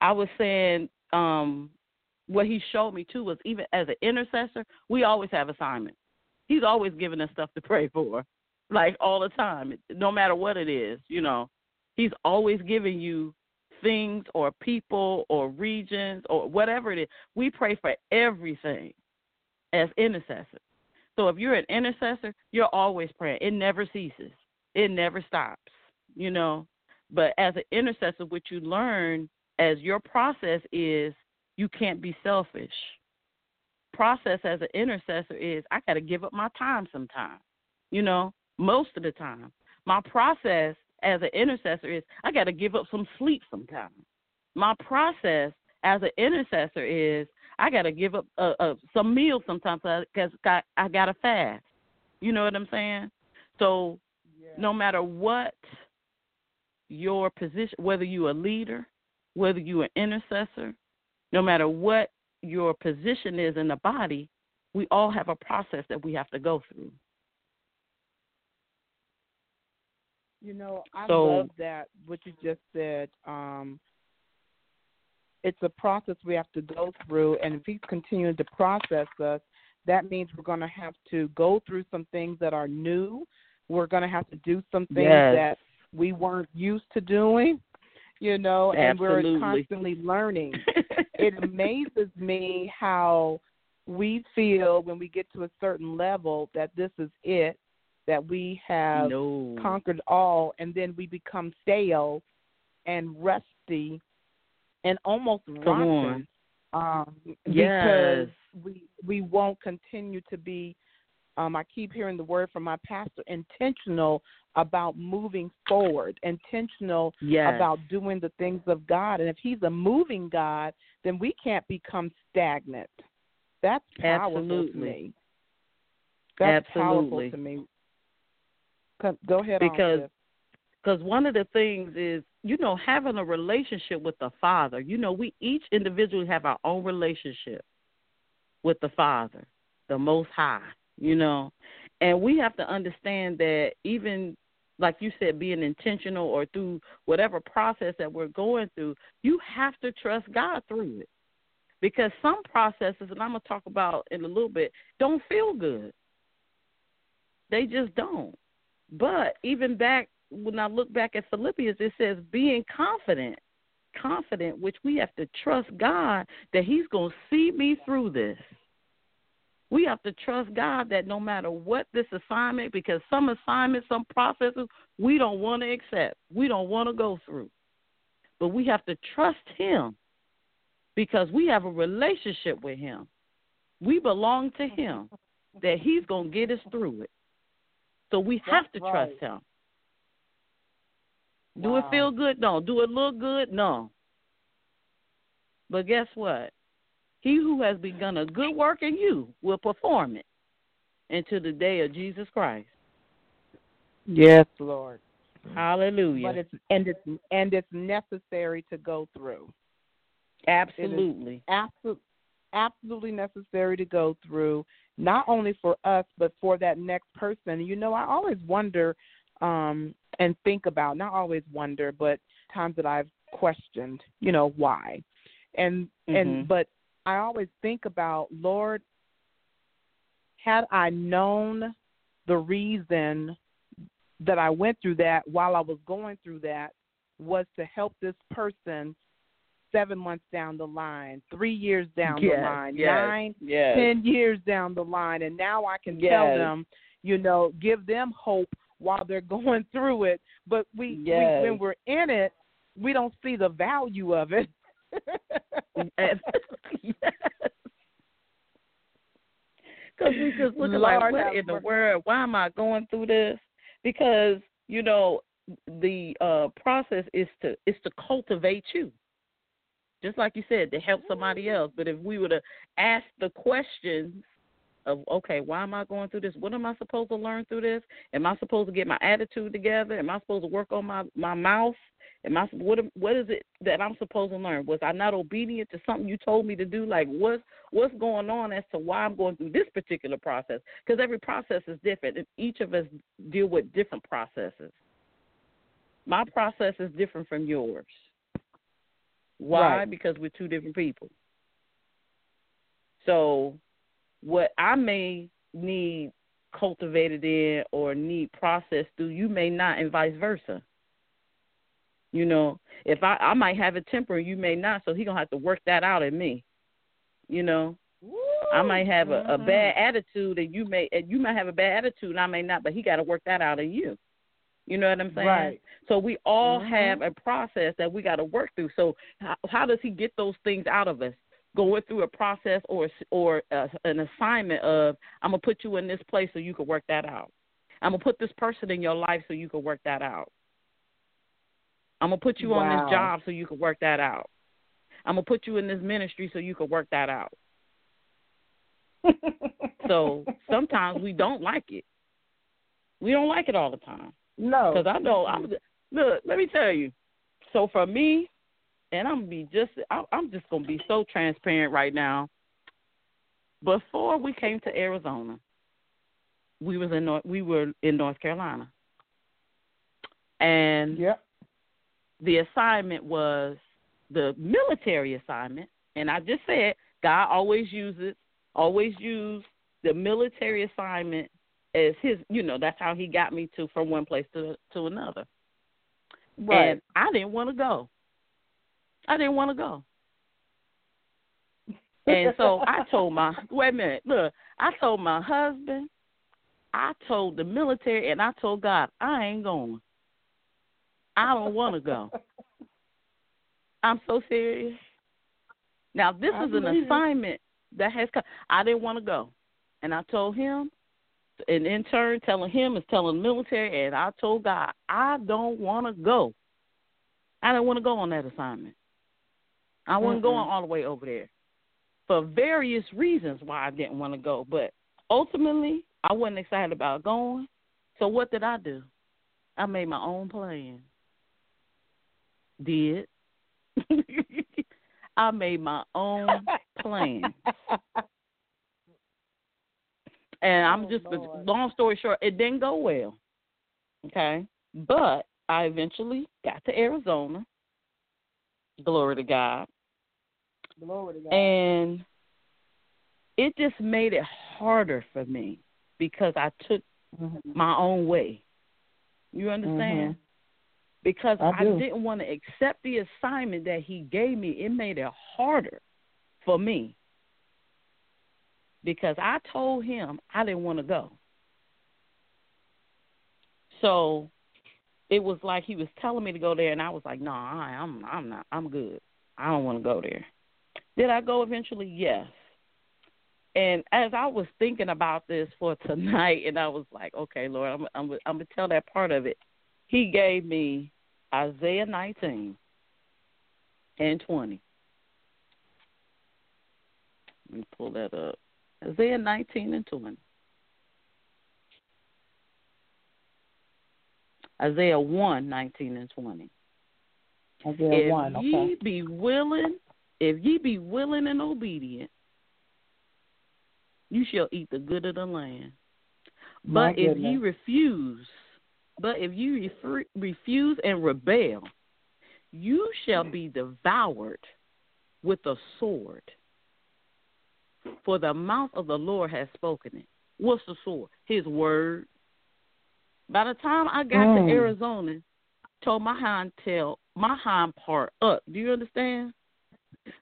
[0.02, 1.70] I was saying um
[2.28, 5.98] what he showed me too was even as an intercessor, we always have assignments.
[6.48, 8.24] He's always giving us stuff to pray for,
[8.70, 11.00] like all the time, no matter what it is.
[11.08, 11.50] You know,
[11.96, 13.34] he's always giving you
[13.82, 17.08] things or people or regions or whatever it is.
[17.36, 18.94] We pray for everything
[19.74, 20.62] as intercessors.
[21.16, 23.40] So if you're an intercessor, you're always praying.
[23.42, 24.32] It never ceases.
[24.74, 25.72] It never stops.
[26.16, 26.66] You know,
[27.14, 31.14] but as an intercessor, what you learn as your process is
[31.56, 32.74] you can't be selfish.
[33.94, 37.40] Process as an intercessor is I got to give up my time sometimes.
[37.92, 39.52] You know, most of the time.
[39.86, 43.94] My process as an intercessor is I got to give up some sleep sometimes.
[44.56, 45.52] My process
[45.84, 47.28] as an intercessor is
[47.60, 51.14] I got to give up uh, uh, some meals sometimes because I, I got to
[51.16, 51.64] fast.
[52.22, 53.12] You know what I'm saying?
[53.60, 54.00] So
[54.58, 55.54] no matter what
[56.94, 58.88] your position, whether you're a leader,
[59.34, 60.74] whether you're an intercessor,
[61.32, 64.30] no matter what your position is in the body,
[64.74, 66.92] we all have a process that we have to go through.
[70.42, 73.10] You know, I So- love that what you just said.
[73.26, 73.80] Um,
[75.44, 79.42] it's a process we have to go through, and if he's continuing to process us,
[79.86, 83.28] that means we're going to have to go through some things that are new.
[83.68, 85.36] We're going to have to do some things Yes.
[85.36, 85.60] that
[85.96, 87.60] we weren't used to doing.
[88.20, 89.34] You know, and Absolutely.
[89.34, 90.54] we're constantly learning.
[91.16, 93.42] it amazes me how
[93.86, 97.60] we feel when we get to a certain level that this is it,
[98.08, 99.58] that we have no.
[99.62, 102.22] conquered all, and then we become stale
[102.86, 104.00] and rusty
[104.84, 106.28] and almost Come rotten.
[106.74, 107.86] Um, Yes.
[107.86, 110.76] Because we we won't continue to be.
[111.36, 114.22] Um, I keep hearing the word from my pastor: intentional
[114.56, 117.56] about moving forward, intentional Yes.
[117.56, 119.20] about doing the things of God.
[119.20, 122.90] And if He's a moving God, then we can't become stagnant.
[123.62, 124.80] That's powerful to Absolutely.
[124.80, 125.14] me.
[126.40, 127.32] That's Absolutely.
[127.32, 127.66] powerful to me.
[129.28, 129.60] Go ahead.
[129.60, 130.10] Because
[130.84, 134.98] because one of the things is you know having a relationship with the father you
[134.98, 137.64] know we each individually have our own relationship
[138.64, 139.46] with the father
[139.90, 140.62] the most high
[141.00, 141.52] you know
[142.02, 144.36] and we have to understand that even
[144.84, 148.94] like you said being intentional or through whatever process that we're going through
[149.24, 151.10] you have to trust god through it.
[151.82, 155.54] Because some processes and i'm going to talk about in a little bit don't feel
[155.54, 155.92] good.
[157.50, 158.38] They just don't.
[158.92, 163.38] But even back when I look back at Philippians, it says being confident,
[164.00, 168.38] confident, which we have to trust God that He's going to see me through this.
[169.70, 174.06] We have to trust God that no matter what this assignment, because some assignments, some
[174.06, 174.68] processes,
[175.00, 177.50] we don't want to accept, we don't want to go through.
[178.40, 179.96] But we have to trust Him
[180.96, 183.08] because we have a relationship with Him.
[183.82, 185.10] We belong to Him,
[185.62, 187.10] that He's going to get us through it.
[188.12, 189.14] So we have That's to trust.
[189.20, 189.40] Him.
[191.62, 192.40] Do it feel good?
[192.40, 192.60] No.
[192.60, 193.52] Do it look good?
[193.52, 193.92] No.
[195.70, 196.52] But guess what?
[197.24, 200.26] He who has begun a good work in you will perform it
[201.10, 202.68] until the day of Jesus Christ.
[204.06, 205.00] Yes, Lord.
[205.56, 206.28] Hallelujah.
[206.28, 209.50] But it's and it's and it's necessary to go through.
[210.50, 211.42] Absolutely.
[211.48, 212.02] Absolutely,
[212.52, 214.66] absolutely necessary to go through.
[214.98, 217.62] Not only for us, but for that next person.
[217.62, 218.98] You know, I always wonder
[219.40, 220.98] um, and think about.
[220.98, 222.20] Not always wonder, but
[222.54, 224.02] times that I've questioned.
[224.20, 225.02] You know why,
[225.56, 226.48] and and Mhm.
[226.50, 226.68] but
[227.06, 228.82] I always think about Lord.
[230.44, 231.74] Had I known
[232.28, 233.36] the reason
[234.20, 236.72] that I went through that while I was going through that
[237.20, 238.96] was to help this person
[239.72, 243.76] seven months down the line, three years down Yes, the line, yes, nine, yes.
[243.76, 246.66] ten years down the line, and now I can tell them,
[247.02, 250.22] you know, give them hope while they're going through it.
[250.48, 252.32] But we, we when we're in it,
[252.80, 254.48] we don't see the value of it.
[255.98, 256.18] yes.
[259.98, 262.02] Because we just look at like, what in the world?
[262.06, 263.38] Why am I going through this?
[263.84, 265.22] Because you know
[265.68, 268.92] the uh process is to is to cultivate you,
[270.04, 271.72] just like you said, to help somebody else.
[271.76, 272.42] But if we were to
[272.78, 274.14] ask the questions
[274.86, 276.36] of, okay, why am I going through this?
[276.40, 277.84] What am I supposed to learn through this?
[278.14, 279.98] Am I supposed to get my attitude together?
[279.98, 281.76] Am I supposed to work on my my mouth?
[282.26, 284.66] Am I what what is it that I'm supposed to learn?
[284.66, 286.86] Was I not obedient to something you told me to do?
[286.86, 290.62] Like what's what's going on as to why I'm going through this particular process?
[290.86, 292.86] Because every process is different, and each of us
[293.30, 294.72] deal with different processes.
[296.06, 297.86] My process is different from yours.
[299.38, 299.78] Why?
[299.78, 299.90] Right.
[299.90, 301.10] Because we're two different people.
[303.06, 303.54] So,
[304.22, 306.14] what I may need
[306.58, 310.62] cultivated in or need processed through, you may not, and vice versa.
[312.14, 315.04] You know, if I I might have a temper, and you may not, so he
[315.04, 316.44] gonna have to work that out in me.
[317.28, 317.76] You know,
[318.54, 321.52] I might have a, a bad attitude, and you may and you might have a
[321.52, 323.98] bad attitude, and I may not, but he got to work that out in you.
[324.68, 325.28] You know what I'm saying?
[325.28, 325.62] Right.
[325.88, 326.68] So we all Mhm.
[326.68, 328.70] have a process that we got to work through.
[328.76, 331.14] So how, how does he get those things out of us?
[331.56, 335.88] Going through a process or or uh, an assignment of I'm gonna put you in
[335.88, 337.32] this place so you can work that out.
[337.82, 340.32] I'm gonna put this person in your life so you can work that out.
[342.04, 344.30] I'm gonna put you on this job so you can work that out.
[345.06, 347.32] I'm gonna put you in this ministry so you can work that out.
[349.88, 351.84] So sometimes we don't like it.
[353.02, 354.14] We don't like it all the time.
[354.38, 355.52] no, Because I know I'm
[355.92, 356.22] look.
[356.26, 356.90] Let me tell you.
[357.52, 358.30] So for me,
[358.94, 359.72] and I'm be just.
[359.92, 362.30] I- I'm just gonna be so transparent right now.
[363.64, 365.38] Before we came to Arizona,
[366.62, 368.70] we was in North, we were in North Carolina,
[370.40, 371.23] and Yep.
[372.22, 373.58] The assignment was
[374.12, 378.16] the military assignment, and I just said God always uses
[378.56, 379.44] always use
[379.84, 381.30] the military assignment
[381.76, 382.18] as his.
[382.30, 385.26] You know that's how he got me to from one place to to another.
[386.38, 386.70] Right.
[386.70, 387.90] And I didn't want to go.
[389.08, 389.84] I didn't want to go.
[392.08, 395.90] And so I told my wait a minute, look, I told my husband,
[396.74, 399.82] I told the military, and I told God, I ain't going.
[401.16, 402.12] I don't want to go.
[403.84, 404.78] I'm so serious.
[405.94, 406.86] Now this I is an believe it.
[406.86, 407.42] assignment
[407.78, 408.24] that has come.
[408.50, 409.30] I didn't want to go,
[409.82, 410.72] and I told him,
[411.48, 415.60] and in turn, telling him is telling the military, and I told God, I don't
[415.60, 416.34] want to go.
[417.42, 418.76] I didn't want to go on that assignment.
[419.86, 420.24] I wasn't Mm-mm.
[420.24, 421.30] going all the way over there
[422.08, 424.46] for various reasons why I didn't want to go.
[424.50, 424.72] But
[425.10, 427.48] ultimately, I wasn't excited about going.
[428.00, 428.82] So what did I do?
[429.58, 430.80] I made my own plan.
[432.64, 433.08] Did.
[435.18, 436.48] I made my own
[436.82, 437.34] plan.
[440.42, 441.48] And I'm Oh, just Lord.
[441.48, 443.18] long story short, it didn't go well.
[444.08, 444.46] Okay?
[444.74, 447.46] But I eventually got to Arizona.
[448.84, 449.68] Glory to God.
[450.80, 451.34] Glory to God.
[451.34, 452.06] And
[453.38, 455.60] it just made it harder for me
[455.98, 456.82] because I took
[457.20, 457.56] Mhm.
[457.56, 458.44] my own way.
[459.32, 460.16] You understand?
[461.04, 464.52] Because I I, didn't want to accept the assignment that he gave me.
[464.52, 465.80] It made it harder
[466.46, 466.96] for me.
[468.84, 471.12] Because I told him I didn't want to go.
[473.82, 474.30] So
[475.10, 477.32] it was like he was telling me to go there and I was like, No,
[477.32, 479.00] I I'm I'm not I'm good.
[479.38, 480.26] I don't want to go there.
[480.98, 481.88] Did I go eventually?
[481.88, 482.28] Yes.
[483.56, 487.70] And as I was thinking about this for tonight, and I was like, okay, Lord,
[487.72, 489.38] I'm I'm I'm gonna tell that part of it.
[489.88, 490.92] He gave me
[491.34, 492.56] Isaiah 19
[494.00, 494.60] and 20.
[497.50, 498.40] Let me pull that up.
[498.86, 500.18] Isaiah 19 and 20.
[504.62, 506.50] Isaiah 1, 19 and 20
[507.66, 509.76] Isaiah if 1, ye be willing,
[510.20, 512.10] if ye be willing and obedient,
[514.10, 515.72] you shall eat the good of the land.
[516.66, 518.26] My But if ye refuse,
[519.00, 521.64] but if you refer, refuse and rebel,
[522.52, 524.40] you shall be devoured
[525.24, 526.22] with a sword.
[528.06, 530.06] For the mouth of the Lord has spoken it.
[530.38, 531.10] What's the sword?
[531.26, 532.08] His word.
[533.30, 534.46] By the time I got Mm.
[534.46, 535.22] to Arizona,
[535.82, 538.44] told my hind tail, my hind part up.
[538.52, 539.34] Do you understand?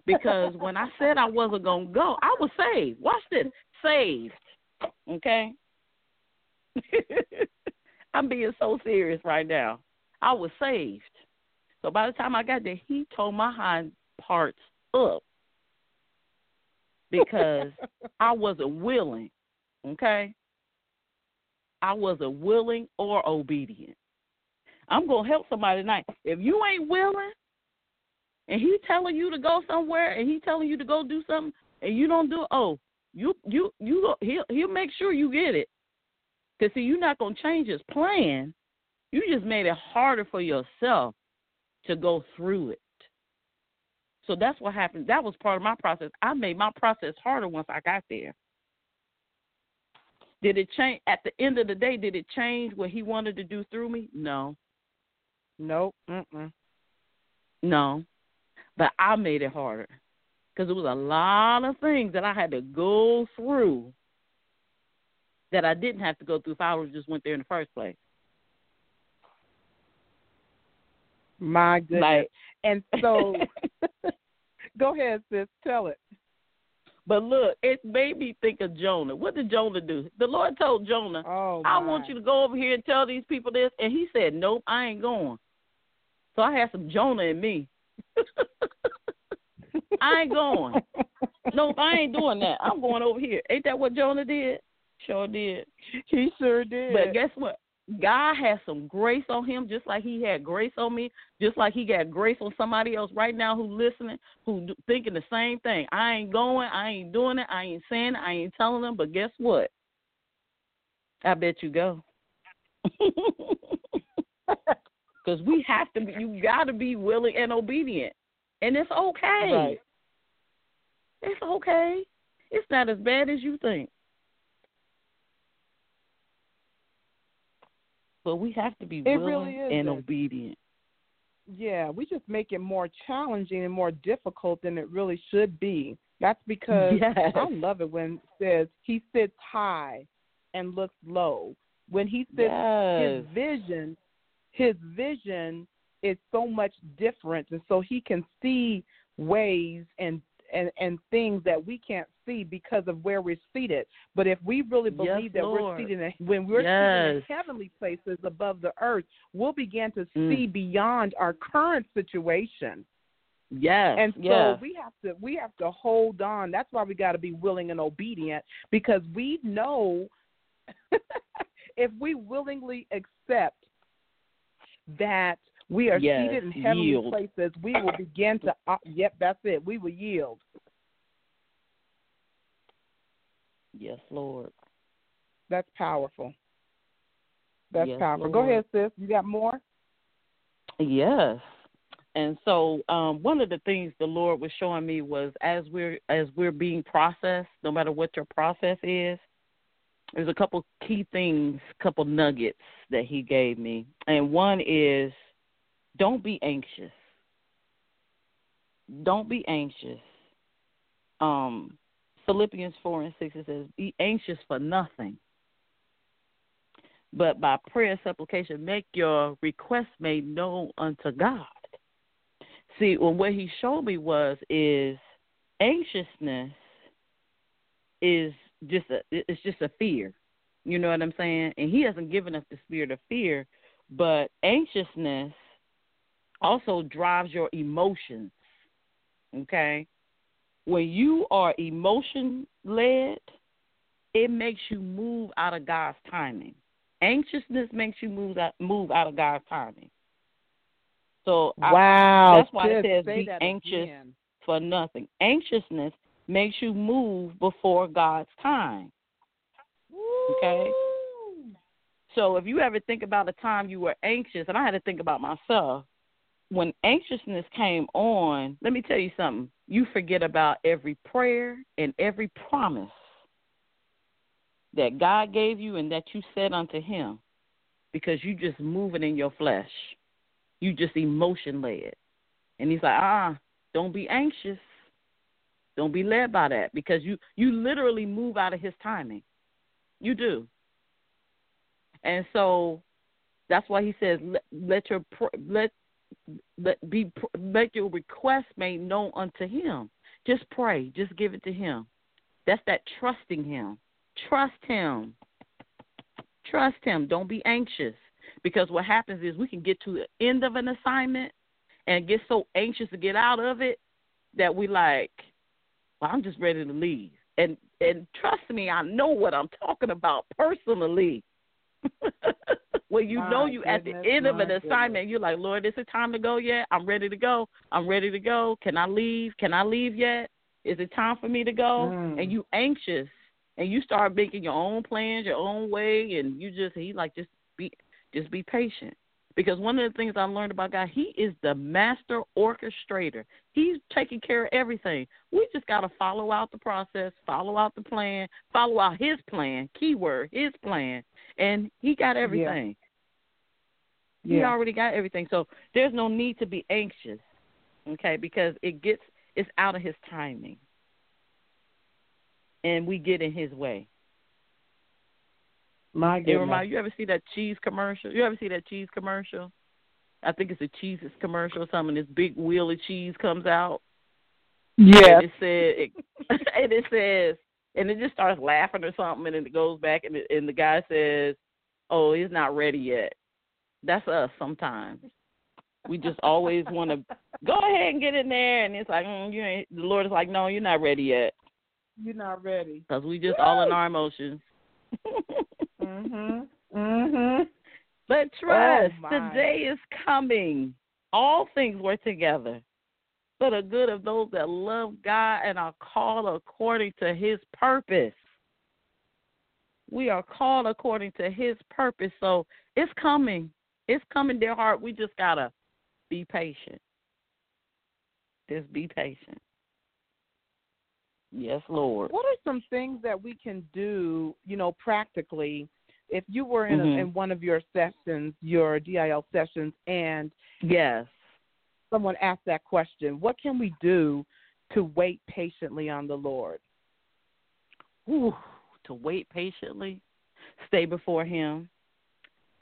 [0.06, 3.00] Because when I said I wasn't gonna go, I was saved.
[3.02, 3.48] Watch this,
[3.82, 4.34] saved.
[5.08, 5.54] Okay.
[8.14, 9.80] I'm being so serious right now.
[10.22, 11.04] I was saved.
[11.82, 14.60] So by the time I got there, he told my hind parts
[14.94, 15.24] up
[17.10, 17.72] because
[18.20, 19.30] I wasn't willing.
[19.86, 20.34] Okay.
[21.82, 23.98] I wasn't willing or obedient.
[24.88, 26.06] I'm gonna help somebody tonight.
[26.26, 27.32] If you ain't willing,
[28.48, 31.54] and he telling you to go somewhere, and he telling you to go do something,
[31.82, 32.78] and you don't do it, oh,
[33.14, 35.70] you you you he'll he'll make sure you get it.
[36.62, 38.54] Cause see, you're not gonna change his plan.
[39.12, 41.16] You just made it harder for yourself
[41.86, 42.80] to go through it.
[44.28, 45.08] So that's what happened.
[45.08, 46.12] That was part of my process.
[46.22, 48.36] I made my process harder once I got there.
[50.44, 51.98] Did it change at the end of the day?
[51.98, 54.10] Did it change what he wanted to do through me?
[54.14, 54.56] No.
[55.58, 55.96] Nope.
[56.08, 56.52] Mm-mm.
[57.64, 58.04] No,
[58.78, 59.88] but I made it harder
[60.54, 63.94] because it was a lot of things that I had to go through
[65.52, 67.74] that I didn't have to go through if I just went there in the first
[67.74, 67.96] place.
[71.40, 72.02] My goodness.
[72.02, 72.32] Like,
[72.64, 73.36] and so,
[74.78, 75.48] go ahead, sis.
[75.64, 75.98] Tell it.
[77.08, 79.16] but look, it made me think of Jonah.
[79.16, 80.10] What did Jonah do?
[80.20, 83.24] The Lord told Jonah, Oh, "I want you to go over here and tell these
[83.28, 85.40] people this," and he said, "Nope, I ain't going."
[86.36, 87.68] So I had some Jonah in me.
[90.02, 90.76] I ain't going.
[91.54, 92.60] Nope, I ain't doing that.
[92.62, 93.42] I'm going over here.
[93.50, 94.60] Ain't that what Jonah did?
[95.06, 95.66] Sure did.
[96.08, 96.94] he sure did.
[96.94, 97.60] But guess what?
[98.00, 101.12] God has some grace on him, just like He had grace on me,
[101.42, 105.14] just like He got grace on somebody else right now who listening, who do- thinking
[105.14, 105.88] the same thing.
[105.92, 108.96] I ain't going, I ain't doing it, I ain't saying it, I ain't telling them.
[108.96, 109.72] But guess what?
[111.24, 112.04] I bet you go.
[115.24, 118.14] Because we have to be, you got to be willing and obedient,
[118.62, 119.50] and it's okay.
[119.52, 119.82] Right.
[121.22, 122.02] It's okay.
[122.50, 123.90] It's not as bad as you think.
[128.24, 130.58] But we have to be It willing really and obedient.
[131.58, 135.98] Yeah, we just make it more challenging and more difficult than it really should be.
[136.20, 137.34] That's because Yes.
[137.36, 140.06] I love it when it says he sits high
[140.54, 141.56] and looks low.
[141.90, 143.24] When he sits Yes.
[143.24, 143.98] his vision
[144.52, 145.66] his vision
[146.04, 148.84] is so much different and so he can see
[149.18, 150.22] ways and
[150.54, 153.86] and and things that we can't see because of where we're seated
[154.16, 155.64] but if we really Yes, believe that Lord.
[155.64, 160.06] we're seated in, when we're seated in heavenly places above the earth we'll begin to
[160.16, 160.30] Mm.
[160.36, 162.86] see beyond our current situation
[163.50, 163.98] Yes.
[164.00, 164.60] and so yes.
[164.62, 166.52] we have to we have to hold on.
[166.52, 170.08] That's why we got to be willing and obedient because we know
[171.76, 173.58] if we willingly accept
[174.98, 175.38] that
[175.72, 177.14] we are Yes, seated in heavenly yield.
[177.14, 178.54] places, we will begin to.
[178.68, 179.66] Uh, yep, that's it.
[179.66, 180.40] We will yield.
[183.78, 184.52] yes, Lord.
[185.50, 186.34] That's powerful.
[187.72, 188.30] That's Yes, powerful.
[188.30, 188.92] Go ahead, sis.
[188.98, 189.60] You got more?
[190.78, 191.38] Yes.
[192.16, 195.98] And so um, one of the things the Lord was showing me was as we're
[196.10, 199.18] as we're being processed, no matter what your process is,
[200.14, 202.60] there's a couple key things, couple nuggets
[202.90, 205.14] that He gave me, and one is
[205.98, 206.92] don't be anxious.
[209.04, 210.00] Don't be anxious.
[211.20, 211.78] Um,
[212.26, 215.18] Philippians four and six it says, "Be anxious for nothing."
[217.14, 221.46] But by prayer and supplication, make your requests made known unto God.
[222.80, 224.98] See, well, what he showed me was is
[225.60, 226.52] anxiousness
[228.02, 228.34] is
[228.68, 230.14] just a it's just a fear.
[230.64, 231.54] You know what I'm saying?
[231.58, 233.46] And he hasn't given us the spirit of fear,
[233.92, 235.34] but anxiousness
[236.42, 238.32] also drives your emotions.
[239.36, 239.88] Okay?
[240.66, 243.18] When you are emotion led,
[244.14, 246.54] it makes you move out of God's timing.
[247.02, 249.90] Anxiousness makes you move out move out of God's timing.
[251.26, 252.34] So I, Wow.
[252.36, 254.14] that's why it says say be anxious again.
[254.46, 255.08] for nothing.
[255.20, 255.94] Anxiousness
[256.28, 258.92] makes you move before God's time.
[260.32, 260.72] Okay?
[262.16, 264.80] So if you ever think about a time you were anxious, and I had to
[264.82, 265.86] think about myself,
[266.52, 269.50] when anxiousness came on, let me tell you something.
[269.68, 272.92] You forget about every prayer and every promise
[274.76, 277.20] that God gave you and that you said unto him
[277.94, 279.70] because you just moving in your flesh.
[280.60, 281.94] You just emotion led.
[282.60, 283.38] And he's like, ah,
[283.74, 284.60] don't be anxious.
[285.78, 289.24] Don't be led by that because you you literally move out of his timing.
[290.02, 290.46] You do.
[292.04, 292.82] And so
[293.48, 295.04] that's why he says let, let your
[295.48, 295.72] let
[296.90, 299.90] be let your request made known unto him.
[300.28, 301.88] Just pray, just give it to him.
[302.46, 303.78] That's that trusting him.
[304.30, 305.14] Trust him.
[306.46, 307.08] Trust him.
[307.08, 307.96] Don't be anxious
[308.44, 311.32] because what happens is we can get to the end of an assignment
[311.88, 313.80] and get so anxious to get out of it
[314.38, 315.12] that we like,
[316.00, 317.12] well, I'm just ready to leave.
[317.38, 321.24] And and trust me, I know what I'm talking about personally.
[322.92, 325.66] when you My know you at the end of an my assignment, you're like, Lord,
[325.66, 326.68] is it time to go yet?
[326.72, 327.48] I'm ready to go.
[327.72, 328.58] I'm ready to go.
[328.62, 329.32] Can I leave?
[329.38, 330.30] Can I leave yet?
[330.66, 331.90] Is it time for me to go?
[331.94, 332.22] Mm.
[332.22, 333.08] And you anxious
[333.58, 337.16] and you start making your own plans, your own way, and you just he like
[337.16, 337.72] just be
[338.14, 338.94] just be patient.
[339.38, 343.24] Because one of the things I learned about God, He is the master orchestrator.
[343.54, 345.08] He's taking care of everything.
[345.32, 349.18] We just got to follow out the process, follow out the plan, follow out His
[349.30, 349.70] plan.
[349.80, 351.04] Keyword, His plan,
[351.38, 352.76] and He got everything.
[354.24, 354.52] He Yeah.
[354.52, 355.28] already got everything.
[355.30, 357.20] So there's no need to be anxious,
[357.88, 358.18] okay?
[358.18, 359.04] Because it gets
[359.36, 360.58] it's out of His timing,
[362.64, 363.88] and we get in His way.
[365.94, 366.42] My It goodness.
[366.42, 368.12] remind you ever see that cheese commercial?
[368.12, 369.52] You ever see that cheese commercial?
[370.24, 371.96] I think it's a cheeses commercial or something.
[371.96, 373.82] This big wheel of cheese comes out.
[374.78, 375.20] Yeah.
[375.20, 375.92] And it said, it,
[376.30, 377.38] and it says,
[377.76, 380.54] and it just starts laughing or something, and it goes back, and, it, and the
[380.54, 381.36] guy says,
[381.90, 383.14] "Oh, he's not ready yet."
[383.84, 385.00] That's us sometimes.
[385.88, 386.98] We just always want to
[387.46, 389.76] go ahead and get in there, and it's like, mm, you ain't.
[389.76, 391.34] The Lord is like, "No, you're not ready yet,"
[392.02, 392.84] You're not ready.
[392.88, 394.40] because we just all in our emotions.
[395.82, 396.48] Mhm.
[396.76, 397.48] Mhm.
[398.08, 399.10] But trust, my.
[399.10, 400.76] the day is coming.
[401.14, 402.62] All things work together
[403.40, 408.14] for the good of those that love God and are called according to his purpose.
[409.90, 412.12] We are called according to his purpose.
[412.20, 413.52] So it's coming.
[413.92, 414.82] It's coming, dear heart.
[414.82, 415.52] We just got to
[416.10, 416.82] be patient.
[418.50, 419.38] Just be patient.
[421.34, 422.10] Yes, Lord.
[422.12, 425.68] What are some things that we can do, you know, practically?
[426.08, 426.96] If you were in, Mhm.
[426.96, 430.32] a, in one of your sessions, your DIL sessions, and
[430.62, 431.06] Yes.
[431.90, 434.26] someone asked that question, what can we do
[434.70, 436.62] to wait patiently on the Lord?
[438.06, 438.34] Whew,
[438.86, 440.00] to wait patiently,
[440.68, 441.70] stay before Him.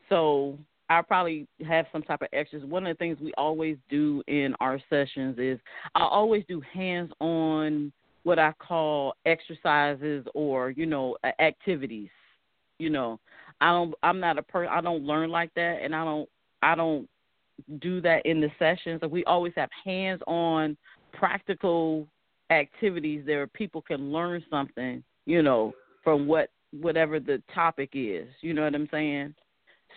[0.10, 0.58] So
[0.90, 2.64] I'll probably have some type of extras.
[2.64, 5.60] One of the things we always do in our sessions is
[5.96, 7.92] I always do hands on
[8.24, 12.10] what I call exercises or you know activities.
[12.80, 13.20] You know,
[13.62, 13.94] I don't.
[14.04, 14.68] I'm not a per.
[14.68, 16.30] I don't learn like that, and I don't.
[16.62, 17.08] I don't
[17.80, 19.02] do that in the sessions.
[19.10, 20.78] We always have hands on
[21.14, 22.08] practical
[22.52, 25.74] activities there people can learn something, you know,
[26.04, 28.28] from what whatever the topic is.
[28.42, 29.36] You know what I'm saying?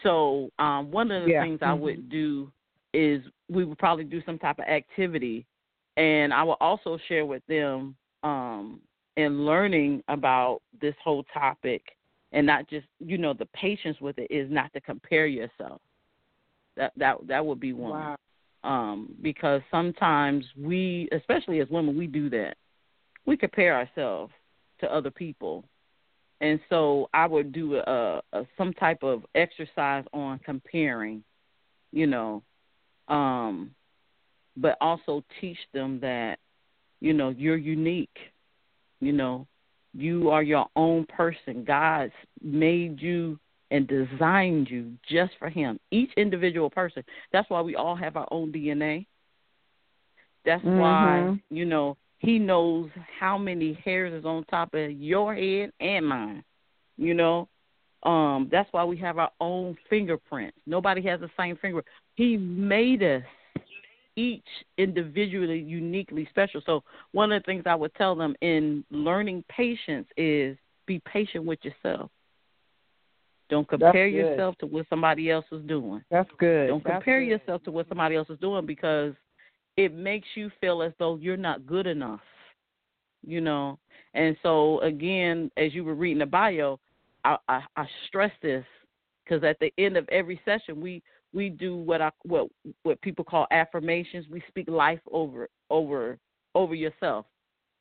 [0.02, 1.42] So um, one of the Yeah.
[1.42, 1.80] things I Mhm.
[1.80, 2.52] would do
[2.92, 5.46] is we would probably do some type of activity,
[5.96, 8.80] and I will also share with them um,
[9.16, 11.96] in learning about this whole topic
[12.32, 15.80] and not just you know the patience with it is not to compare yourself.
[16.76, 17.92] That that that would be one.
[17.92, 18.16] Wow.
[18.64, 22.56] Um, because sometimes we, especially as women, we do that.
[23.26, 24.32] We compare ourselves
[24.78, 25.64] to other people,
[26.42, 31.22] and so I would do a, a some type of exercise on comparing,
[31.92, 32.42] you know,
[33.06, 33.70] um,
[34.56, 36.38] but also teach them that,
[37.00, 38.18] you know, you're unique.
[39.00, 39.46] You know,
[39.94, 41.64] you are your own person.
[41.64, 42.12] God's
[42.42, 43.38] made you
[43.70, 45.78] and designed you just for Him.
[45.92, 47.04] Each individual person.
[47.32, 49.06] That's why we all have our own DNA.
[50.44, 50.76] That's Mhm.
[50.76, 56.06] why, you know, He knows how many hairs is on top of your head and
[56.06, 56.44] mine.
[56.96, 57.48] You know,
[58.04, 60.56] um, that's why we have our own fingerprints.
[60.64, 61.82] Nobody has the same finger.
[62.14, 63.22] He made us
[64.14, 64.46] each
[64.78, 66.62] individually uniquely special.
[66.64, 70.56] So one of the things I would tell them in learning patience is
[70.86, 72.08] be patient with yourself.
[73.50, 76.02] Don't compare yourself to what somebody else is doing.
[76.10, 76.68] That's good.
[76.68, 77.30] Don't That's compare good.
[77.30, 79.12] yourself to what somebody else is doing because
[79.76, 82.20] it makes you feel as though you're not good enough.
[83.24, 83.78] You know,
[84.14, 86.80] and so again, as you were reading the bio,
[87.24, 88.64] I, I, I stress this
[89.24, 91.02] because at the end of every session, we
[91.32, 92.48] we do what I what
[92.82, 94.26] what people call affirmations.
[94.28, 96.18] We speak life over over
[96.54, 97.26] over yourself.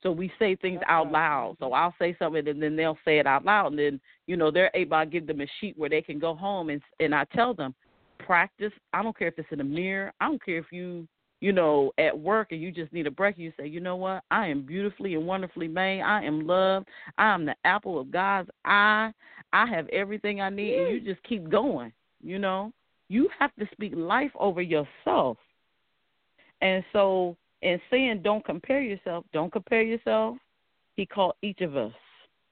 [0.02, 1.56] So we say things out loud.
[1.60, 4.50] So I'll say something and then they'll say it out loud, and then you know
[4.50, 4.94] they're able.
[4.94, 7.74] I give them a sheet where they can go home and and I tell them
[8.18, 8.72] practice.
[8.92, 10.12] I don't care if it's in a mirror.
[10.20, 11.06] I don't care if you
[11.42, 13.36] you know at work and you just need a break.
[13.36, 14.22] You say, you know what?
[14.30, 16.00] I am beautifully and wonderfully made.
[16.00, 16.86] I am loved.
[17.18, 19.12] I am the apple of God's eye.
[19.52, 21.92] I have everything I need, and you just keep going.
[22.22, 22.72] You know,
[23.08, 25.36] you have to speak life over yourself.
[26.60, 30.36] And so, in saying don't compare yourself, don't compare yourself,
[30.94, 31.92] he called each of us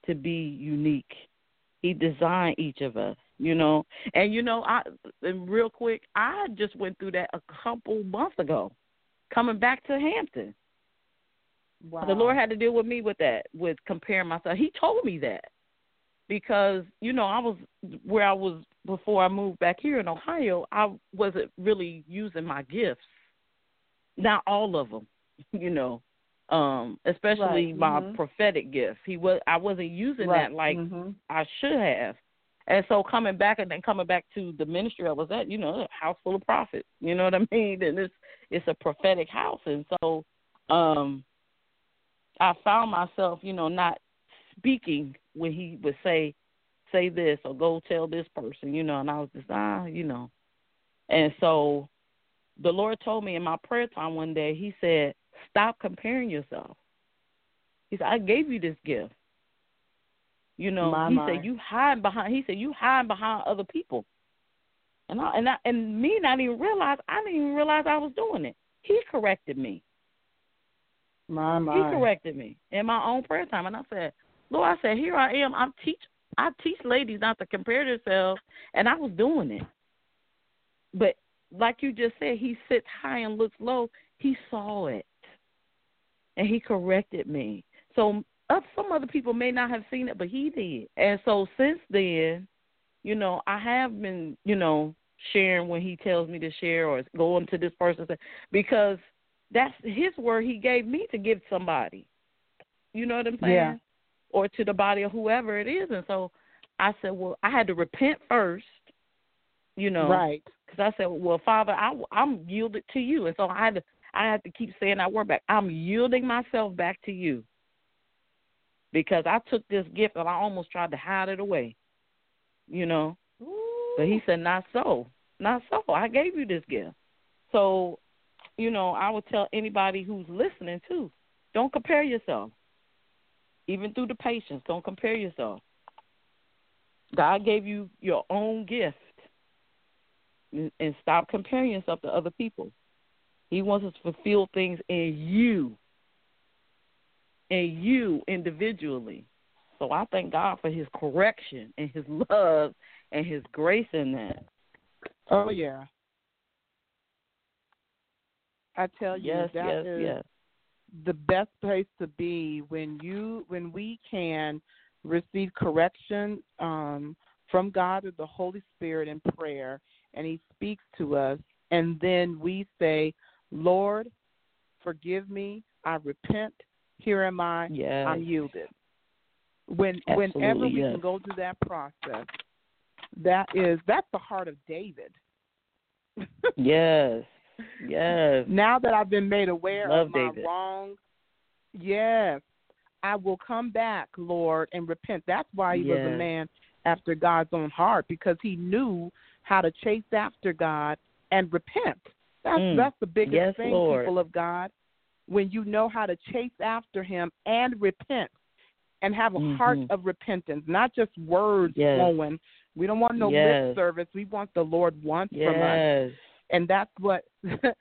[0.06, 1.12] to be unique.
[1.82, 3.84] He designed each of us, you know.
[4.14, 4.82] And you know, I
[5.22, 8.70] and real quick, I just went through that a couple months ago,
[9.34, 10.54] coming back to Hampton.
[11.90, 12.04] Wow.
[12.06, 14.58] The Lord had to deal with me with that, with comparing myself.
[14.58, 15.44] He told me that
[16.28, 17.56] because you know I was
[18.04, 20.66] where I was before I moved back here in Ohio.
[20.70, 23.04] I wasn't really using my gifts,
[24.16, 25.06] not all of them,
[25.52, 26.02] you know,
[26.50, 28.14] um, especially Right, my mhm.
[28.14, 28.98] prophetic gift.
[29.06, 30.50] He was I wasn't using Right.
[30.50, 31.14] that like Mhm.
[31.30, 32.16] I should have.
[32.70, 35.58] And so coming back and then coming back to the ministry I was at, you
[35.58, 36.86] know, a house full of prophets.
[37.00, 37.82] You know what I mean?
[37.82, 38.14] And it's
[38.52, 40.24] it's a prophetic house and so
[40.70, 41.24] um
[42.38, 43.98] I found myself, you know, not
[44.56, 46.32] speaking when he would say
[46.92, 50.04] say this or go tell this person, you know, and I was just ah, you
[50.04, 50.30] know.
[51.08, 51.88] And so
[52.62, 55.14] the Lord told me in my prayer time one day, he said,
[55.50, 56.76] Stop comparing yourself.
[57.90, 59.12] He said, I gave you this gift.
[60.60, 61.26] You know, My, he my.
[61.26, 64.04] said you hide behind he said you hide behind other people.
[65.08, 68.12] And I and I and me not even realize I didn't even realize I was
[68.14, 68.54] doing it.
[68.82, 69.82] He corrected me.
[71.28, 74.12] My He corrected me in my own prayer time, and I said,
[74.50, 75.54] "Lord, I said, here I am.
[75.54, 76.00] I'm teach.
[76.36, 78.42] I teach ladies not to compare themselves,
[78.74, 79.62] and I was doing it.
[80.92, 81.16] But
[81.56, 83.88] like you just said, he sits high and looks low.
[84.18, 85.06] He saw it,
[86.36, 87.64] and he corrected me.
[87.96, 90.88] So uh, some other people may not have seen it, but he did.
[90.96, 92.46] And so since then,
[93.04, 94.94] you know, I have been, you know,
[95.32, 98.06] sharing when he tells me to share or going to this person
[98.50, 98.98] because
[99.52, 102.04] that's his word he gave me to give somebody.
[102.92, 103.54] You know what I'm saying?
[103.54, 103.76] Yeah.
[104.30, 105.88] Or to the body of whoever it is.
[105.90, 106.30] And so
[106.78, 108.64] I said, well, I had to repent first,
[109.76, 110.42] you know, Right.
[110.66, 113.82] because I said, well, Father, I, I'm yielded to you, and so I had to,
[114.14, 115.42] I had to keep saying that word back.
[115.48, 117.44] I'm yielding myself back to you
[118.92, 121.76] because I took this gift and I almost tried to hide it away,
[122.68, 123.16] you know.
[123.96, 125.06] But he said, not so,
[125.38, 125.82] not so.
[125.92, 126.94] I gave you this gift,
[127.52, 127.98] so
[128.56, 131.10] you know, I would tell anybody who's listening too,
[131.54, 132.50] don't compare yourself.
[133.66, 135.60] Even through the patience, don't compare yourself.
[137.16, 138.96] God gave you your own gift
[140.52, 142.70] and and stop comparing yourself to other people.
[143.48, 145.76] He wants us to fulfill things in you,
[147.50, 149.24] in you individually.
[149.78, 152.74] So I thank God for His correction and His love
[153.12, 154.44] and His grace in that.
[155.30, 155.84] Oh yeah.
[158.76, 160.24] I tell you Yes, that yes, is yes.
[161.06, 164.60] the best place to be when you when we can
[165.04, 167.16] receive correction um,
[167.50, 169.80] from God or the Holy Spirit in prayer,
[170.14, 171.38] and He speaks to us,
[171.70, 173.14] and then we say,
[173.50, 174.10] "Lord,
[174.82, 175.62] forgive me.
[175.84, 176.54] I repent.
[177.02, 177.68] Here am I.
[177.70, 178.06] Yes.
[178.08, 178.68] I'm yielded."
[179.66, 180.92] When Absolutely, whenever we yes.
[180.92, 182.26] can go through that process,
[183.22, 185.12] that is that's the heart of David.
[186.56, 187.22] Yes.
[187.86, 188.46] Yes.
[188.48, 190.44] Now that I've been made aware Love of my David.
[190.46, 190.98] wrongs,
[191.78, 192.40] yes,
[193.02, 195.22] I will come back, Lord, and repent.
[195.26, 196.48] That's why he was a man
[196.86, 199.10] after God's own heart because he knew
[199.42, 200.98] how to chase after God
[201.32, 202.00] and repent.
[202.42, 202.76] That's Mm.
[202.76, 204.04] that's the biggest Yes, thing, Lord.
[204.04, 204.70] people of God.
[205.30, 208.30] When you know how to chase after Him and repent,
[209.02, 209.90] and have a heart Mhm.
[209.90, 211.96] of repentance, not just words Yes.
[211.96, 212.38] flowing.
[212.74, 213.64] We don't want no Yes.
[213.64, 214.08] lip service.
[214.12, 216.10] We want the Lord wants from us
[216.50, 217.24] and that's what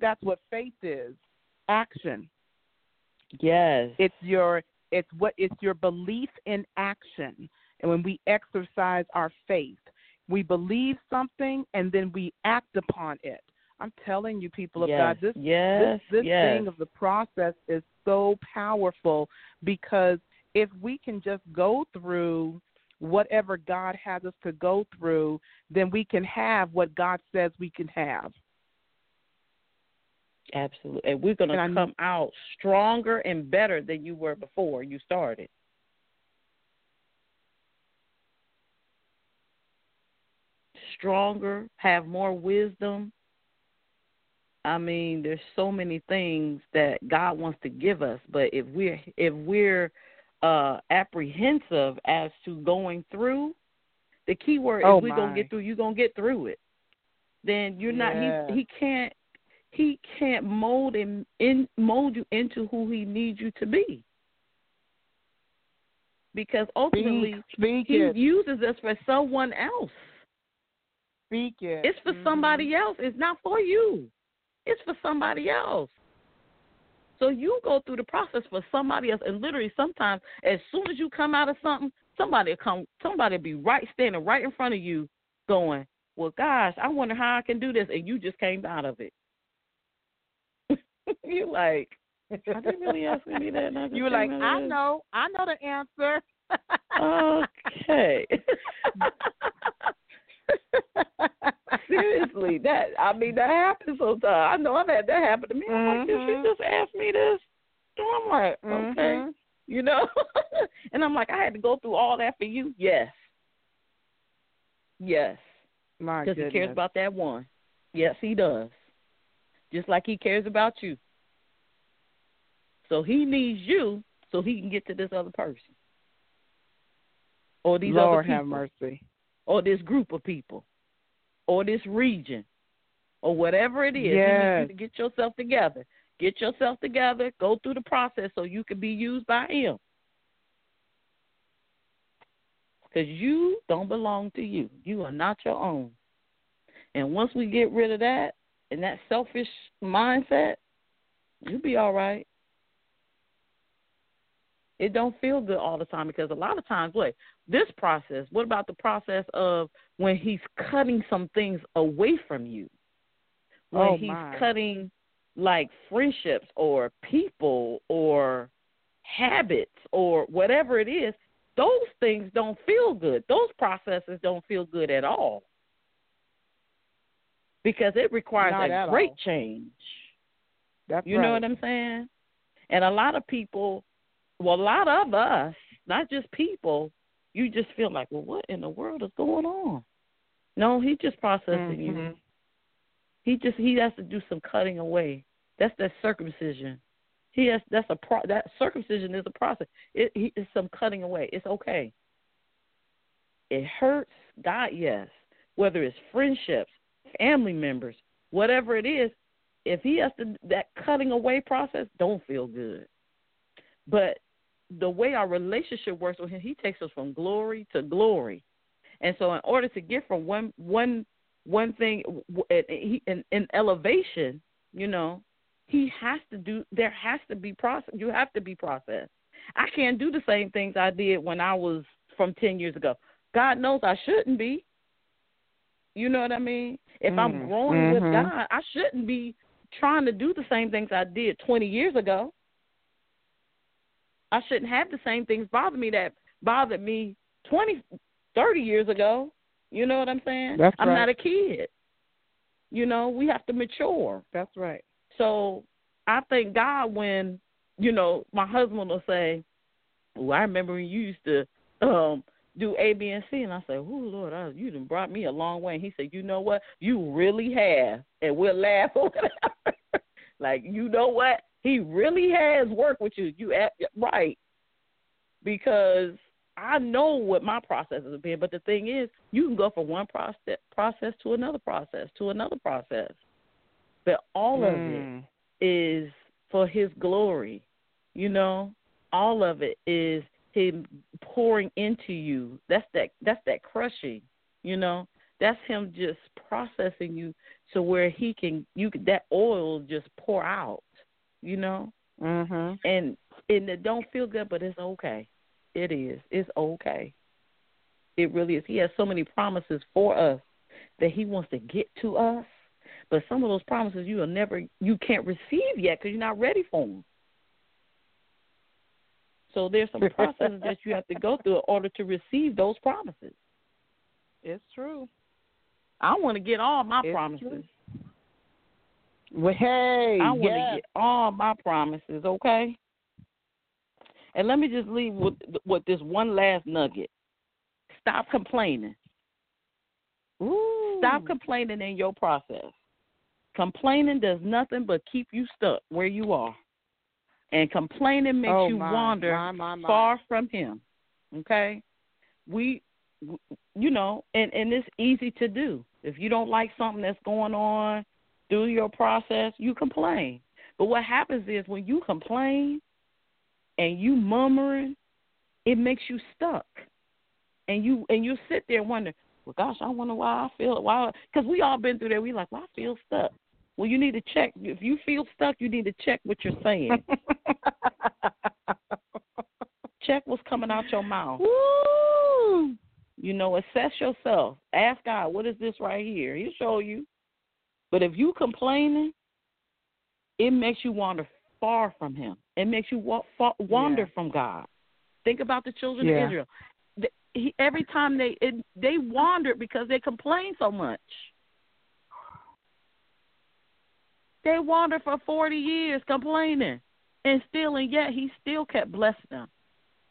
[0.00, 1.14] that's what faith is
[1.68, 2.28] action
[3.40, 3.90] Yes.
[3.98, 7.48] it's your it's what it's your belief in action
[7.80, 9.78] and when we exercise our faith
[10.28, 13.42] we believe something and then we act upon it
[13.84, 14.98] i'm telling you people of yes.
[14.98, 16.00] god this yes.
[16.10, 16.56] this, this yes.
[16.56, 19.28] thing of the process is so powerful
[19.62, 20.18] because
[20.54, 22.60] if we can just go through
[23.00, 27.70] whatever God has us to go through, then we can have what God says we
[27.70, 28.32] can have.
[30.54, 31.10] Absolutely.
[31.10, 35.48] And we're going to come out stronger and better than you were before you started.
[40.98, 43.10] Stronger, have more wisdom.
[44.64, 49.00] I mean, there's so many things that God wants to give us, but if we're
[49.16, 49.90] if we're
[50.42, 53.54] uh apprehensive as to going through,
[54.26, 56.58] the key word Oh, is we're gonna get through, you're gonna get through it.
[57.44, 58.44] Then you're not Yes.
[58.48, 59.12] he he can't
[59.70, 64.02] he can't mold and in mold you into who he needs you to be.
[66.34, 68.16] Because ultimately Speak, speak he it.
[68.16, 69.90] uses us for someone else.
[71.28, 71.84] Speak it.
[71.84, 72.24] It's for Mhm.
[72.24, 72.96] somebody else.
[72.98, 74.10] It's not for you.
[74.66, 75.90] It's for somebody else.
[77.18, 80.98] So you go through the process for somebody else, and literally sometimes, as soon as
[80.98, 84.50] you come out of something, somebody will come, somebody will be right standing right in
[84.52, 85.08] front of you,
[85.48, 85.86] going,
[86.16, 89.00] "Well, gosh, I wonder how I can do this," and you just came out of
[89.00, 89.12] it.
[91.24, 91.96] you like,
[92.30, 93.74] "Are didn't really asking me that.
[93.74, 96.22] and You were like, I this." know, I know the answer.
[97.00, 98.26] Okay.
[101.88, 104.24] Seriously, that I mean that happens sometimes.
[104.24, 105.66] I know I've had that happen to me.
[105.70, 106.44] I'm like, did she Mhm.
[106.44, 107.40] just ask me this?
[107.96, 109.34] And I'm like, okay, Mhm.
[109.66, 110.08] you know.
[110.92, 112.74] and I'm like, I had to go through all that for you.
[112.76, 113.12] Yes,
[114.98, 115.38] yes,
[116.00, 117.46] My because he cares about that one.
[117.92, 118.70] Yes, he does.
[119.72, 120.96] Just like he cares about you.
[122.88, 125.74] So he needs you so he can get to this other person.
[127.62, 129.02] Or these other Lord people have mercy.
[129.46, 130.64] or this group of people
[131.46, 132.44] or this region
[133.22, 134.14] or whatever it is.
[134.16, 134.62] Yes.
[134.62, 135.84] you to get yourself together.
[136.20, 139.78] Get yourself together, go through the process so you can be used by him.
[142.84, 144.70] Because you don't belong to you.
[144.84, 145.90] You are not your own.
[146.94, 148.34] And once we get rid of that
[148.70, 149.48] and that selfish
[149.82, 150.54] mindset,
[151.40, 152.26] you'll be all right.
[154.78, 157.14] It don't feel good all the time because a lot of times, what
[157.48, 158.26] this process?
[158.30, 160.40] What about the process of when he's
[160.70, 162.68] cutting some things away from you?
[163.70, 164.38] When Oh, he's my.
[164.38, 164.90] cutting
[165.36, 168.48] like friendships or people or
[169.02, 171.14] habits or whatever it is,
[171.56, 173.24] those things don't feel good.
[173.28, 175.42] Those processes don't feel good at all.
[177.62, 179.16] Because it requires Not a great all.
[179.24, 179.70] change.
[180.88, 181.22] That's You right.
[181.22, 182.08] know what I'm saying?
[182.70, 183.84] And a lot of people,
[184.38, 185.54] well, a lot of us,
[185.86, 186.90] not just people,
[187.34, 189.84] you just feel like, well, what in the world is going on?
[190.56, 191.92] No, he's just processing you.
[191.92, 192.16] Mhm.
[193.24, 195.24] He just he has to do some cutting away.
[195.58, 196.80] That's that circumcision.
[197.32, 199.66] He has that's a pro, that circumcision is a process.
[199.94, 201.28] It he, it's some cutting away.
[201.32, 201.92] It's okay.
[203.50, 204.10] It hurts,
[204.42, 205.08] God, yes.
[205.56, 206.70] Whether it's friendships,
[207.18, 207.96] family members,
[208.30, 209.10] whatever it is,
[209.64, 212.86] if he has to that cutting away process, don't feel good.
[213.86, 214.18] But
[214.78, 218.42] the way our relationship works with him, he takes us from glory to glory.
[219.00, 221.04] And so, in order to get from one one
[221.44, 222.02] one thing
[222.50, 224.40] in, in, elevation,
[224.72, 225.22] you know,
[225.66, 226.64] he has to do.
[226.72, 227.94] There has to be process.
[227.96, 229.10] You have to be processed.
[229.56, 231.84] I can't do the same things I did when I was
[232.16, 232.94] from ten years ago.
[233.34, 234.64] God knows I shouldn't be.
[235.94, 236.78] You know what I mean?
[237.00, 238.12] If I'm Mm, growing with mhm.
[238.12, 239.34] God, I shouldn't be
[239.78, 242.32] trying to do the same things I did 20 years ago.
[244.32, 246.12] I shouldn't have the same things bother me that
[246.42, 247.16] bothered me
[247.48, 247.82] 20,
[248.34, 249.32] 30 years ago.
[249.70, 250.56] You know what I'm saying?
[250.58, 250.94] That's I'm right.
[250.94, 251.68] not a kid.
[252.70, 254.22] You know, we have to mature.
[254.32, 254.84] That's right.
[255.18, 255.64] So
[256.06, 257.38] I thank God when,
[257.78, 259.44] you know, my husband will say,
[260.16, 261.46] Well, I remember when you used to
[261.82, 262.24] um
[262.58, 265.24] do A, B, and C, and I said, "Oh Lord, I, you done brought me
[265.24, 266.62] a long way." And he said, "You know what?
[266.78, 269.18] You really have," and we'll laugh over
[269.64, 269.74] that.
[270.38, 271.42] like, you know what?
[271.64, 273.34] He really has worked with you.
[273.36, 274.38] You at, right
[275.44, 276.12] because
[276.56, 278.40] I know what my processes have been.
[278.40, 282.30] But the thing is, you can go from one process process to another process to
[282.30, 283.12] another process.
[284.04, 284.68] But all mm.
[284.68, 285.24] of
[285.60, 286.12] it mm.
[286.50, 287.62] for His glory.
[288.14, 288.72] You know,
[289.12, 290.86] all of it is Him
[291.20, 292.58] pouring into you.
[292.68, 293.10] That's that.
[293.22, 294.22] That's that crushing.
[294.62, 295.06] You know,
[295.40, 297.34] that's Him just processing you
[297.72, 298.64] to where He can.
[298.74, 300.82] You that oil just pour out.
[301.44, 302.88] You know, mm-hmm.
[302.88, 303.16] and
[303.48, 305.28] and it don't feel good, but it's okay
[305.74, 306.20] it is.
[306.30, 307.12] It's okay.
[308.16, 308.64] It really is.
[308.66, 310.40] He has so many promises for us
[311.00, 312.44] that he wants to get to us.
[313.10, 316.38] But some of those promises you will never, you can't receive yet because you're not
[316.38, 317.04] ready for them.
[319.52, 322.78] So there's some processes that you have to go through in order to receive those
[322.82, 323.34] promises.
[324.42, 325.08] It's true.
[326.00, 327.48] I want to get all my it's promises.
[327.48, 327.62] True.
[329.36, 330.70] Well, hey, I want yes.
[330.70, 332.24] to get all my promises.
[332.24, 332.76] Okay.
[334.36, 335.34] And let me just leave with
[335.66, 337.10] with this one last nugget.
[338.00, 338.94] Stop complaining.
[340.42, 340.96] Ooh.
[340.98, 342.64] Stop complaining in your process.
[343.56, 346.54] Complaining does nothing but keep you stuck where you are.
[347.52, 349.86] And complaining makes oh, you my, wander my, my.
[349.86, 350.80] far from him.
[351.38, 351.82] Okay?
[352.48, 352.82] We
[353.74, 355.84] you know, and and it's easy to do.
[356.04, 358.04] If you don't like something that's going on
[358.54, 360.40] through your process, you complain.
[360.78, 362.80] But what happens is when you complain,
[363.78, 364.94] and you murmuring,
[365.66, 366.66] it makes you stuck.
[367.66, 369.12] And you and you sit there and wonder,
[369.44, 372.22] well, gosh, I wonder why I feel why because we all been through that.
[372.22, 373.32] We like, well, I feel stuck.
[373.76, 374.52] Well, you need to check.
[374.62, 377.02] If you feel stuck, you need to check what you're saying.
[380.06, 381.40] check what's coming out your mouth.
[381.40, 382.74] Woo!
[383.20, 384.58] You know, assess yourself.
[384.72, 386.36] Ask God, what is this right here?
[386.36, 387.04] He'll show you.
[387.94, 389.12] But if you complaining,
[390.40, 391.28] it makes you wander
[391.60, 392.36] far from Him.
[392.56, 394.14] It makes you walk, far, wander yeah.
[394.16, 394.66] from God.
[395.22, 396.14] Think about the children yeah.
[396.14, 396.46] of Israel.
[396.96, 400.98] They, he, every time they it, they wandered because they complained so much.
[404.42, 406.80] They wandered for forty years complaining,
[407.24, 409.46] and still, and yet He still kept blessing them.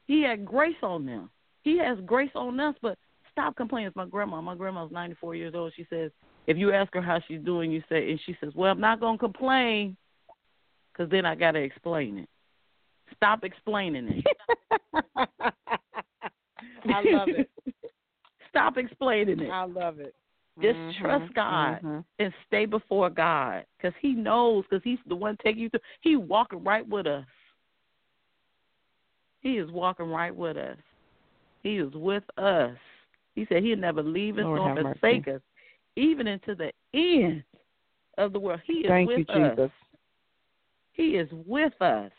[0.07, 1.29] He had grace on them.
[1.63, 2.97] He has grace on us, but
[3.29, 3.87] stop complaining.
[3.87, 4.39] It's my grandma.
[4.39, 5.73] My grandma's ninety four years old.
[5.75, 6.11] She says,
[6.47, 8.99] if you ask her how she's doing, you say, and she says, well, I'm not
[8.99, 9.95] gonna complain
[10.91, 12.29] because then I got to explain it.
[13.15, 14.25] Stop explaining it.
[16.85, 17.49] I love it.
[18.49, 19.49] Stop explaining it.
[19.49, 20.13] I love it.
[20.61, 21.99] Just mm-hmm, trust God mm-hmm.
[22.19, 25.79] and stay before God because He knows because He's the one taking you through.
[26.01, 27.25] He walking right with us.
[29.41, 30.77] He is walking right with us.
[31.63, 32.77] He is with us.
[33.33, 35.41] He said He'll never leave us Lord nor forsake us,
[35.95, 37.43] even into the end
[38.17, 38.61] of the world.
[38.65, 39.71] He is Thank with you, Jesus.
[40.93, 42.11] He is with us.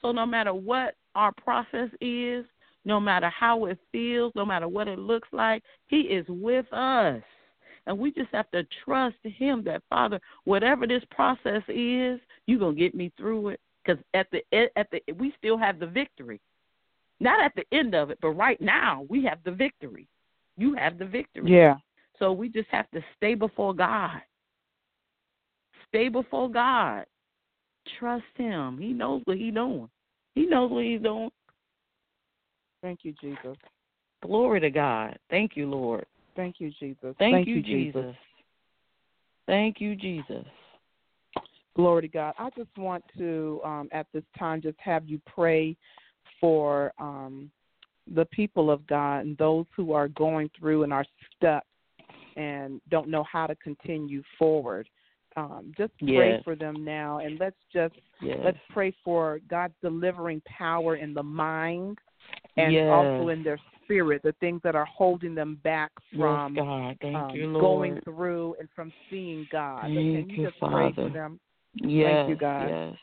[0.00, 2.44] So no matter what our process is,
[2.84, 7.22] no matter how it feels, no matter what it looks like, He is with us.
[7.86, 12.76] And we just have to trust Him that, Father, whatever this process is, you're going
[12.76, 13.60] to get me through it.
[13.84, 14.42] Because at the,
[14.76, 16.40] at the, we still have the victory.
[17.20, 20.08] Not at the end of it, but right now, we have the victory.
[20.56, 21.50] You have the victory.
[21.50, 21.76] Yeah.
[22.18, 24.20] So we just have to stay before God.
[25.88, 27.04] Stay before God
[27.98, 28.78] Trust him.
[28.78, 29.88] He knows what he's doing.
[30.34, 31.30] He knows what he's doing.
[32.82, 33.56] Thank you, Jesus.
[34.22, 35.18] Glory to God.
[35.30, 36.06] Thank you, Lord.
[36.36, 36.98] Thank you, Jesus.
[37.02, 38.16] Thank, Thank you, you, Jesus.
[39.46, 40.44] Thank you, Jesus.
[41.76, 42.34] Glory to God.
[42.38, 45.76] I just want to, um, at this time, just have you pray
[46.40, 47.50] for um,
[48.12, 51.04] the people of God and those who are going through and are
[51.36, 51.64] stuck
[52.36, 54.88] and don't know how to continue forward
[55.36, 56.42] um, just pray yes.
[56.44, 58.38] for them now, and let's just yes.
[58.44, 61.98] let's pray for God's delivering power in the mind
[62.56, 62.88] and yes.
[62.88, 66.96] also in their spirit, the things that are holding them back from God.
[67.02, 69.82] Thank um, you, going through and from seeing God.
[69.82, 70.92] Thank you, just Father.
[70.92, 71.40] pray for them?
[71.74, 72.66] Yes, Thank you, God.
[72.68, 72.94] Yes.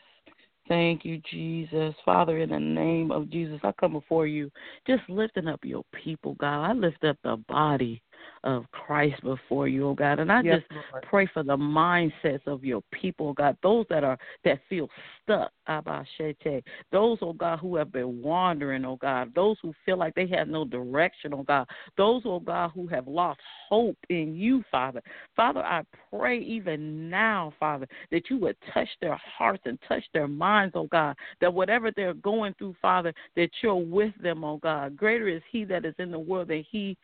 [0.69, 1.93] Thank you, Jesus.
[2.05, 4.49] Father, in the name of Jesus, I come before you
[4.87, 6.63] just lifting up your people, God.
[6.63, 8.01] I lift up the body
[8.43, 10.19] of Christ before you, oh God.
[10.19, 11.03] And I yes, just Lord.
[11.03, 14.89] pray for the mindsets of your people, oh God, those that are that feel
[15.23, 16.63] stuck, Abashete.
[16.91, 20.47] Those, oh God, who have been wandering, oh God, those who feel like they have
[20.47, 21.67] no direction, oh God,
[21.97, 25.01] those, oh God, who have lost hope in you, Father.
[25.35, 30.27] Father, I pray even now, Father, that you would touch their hearts and touch their
[30.27, 34.97] minds, oh God, that whatever they're going through, Father, that you're with them, oh God.
[34.97, 36.97] Greater is He that is in the world than He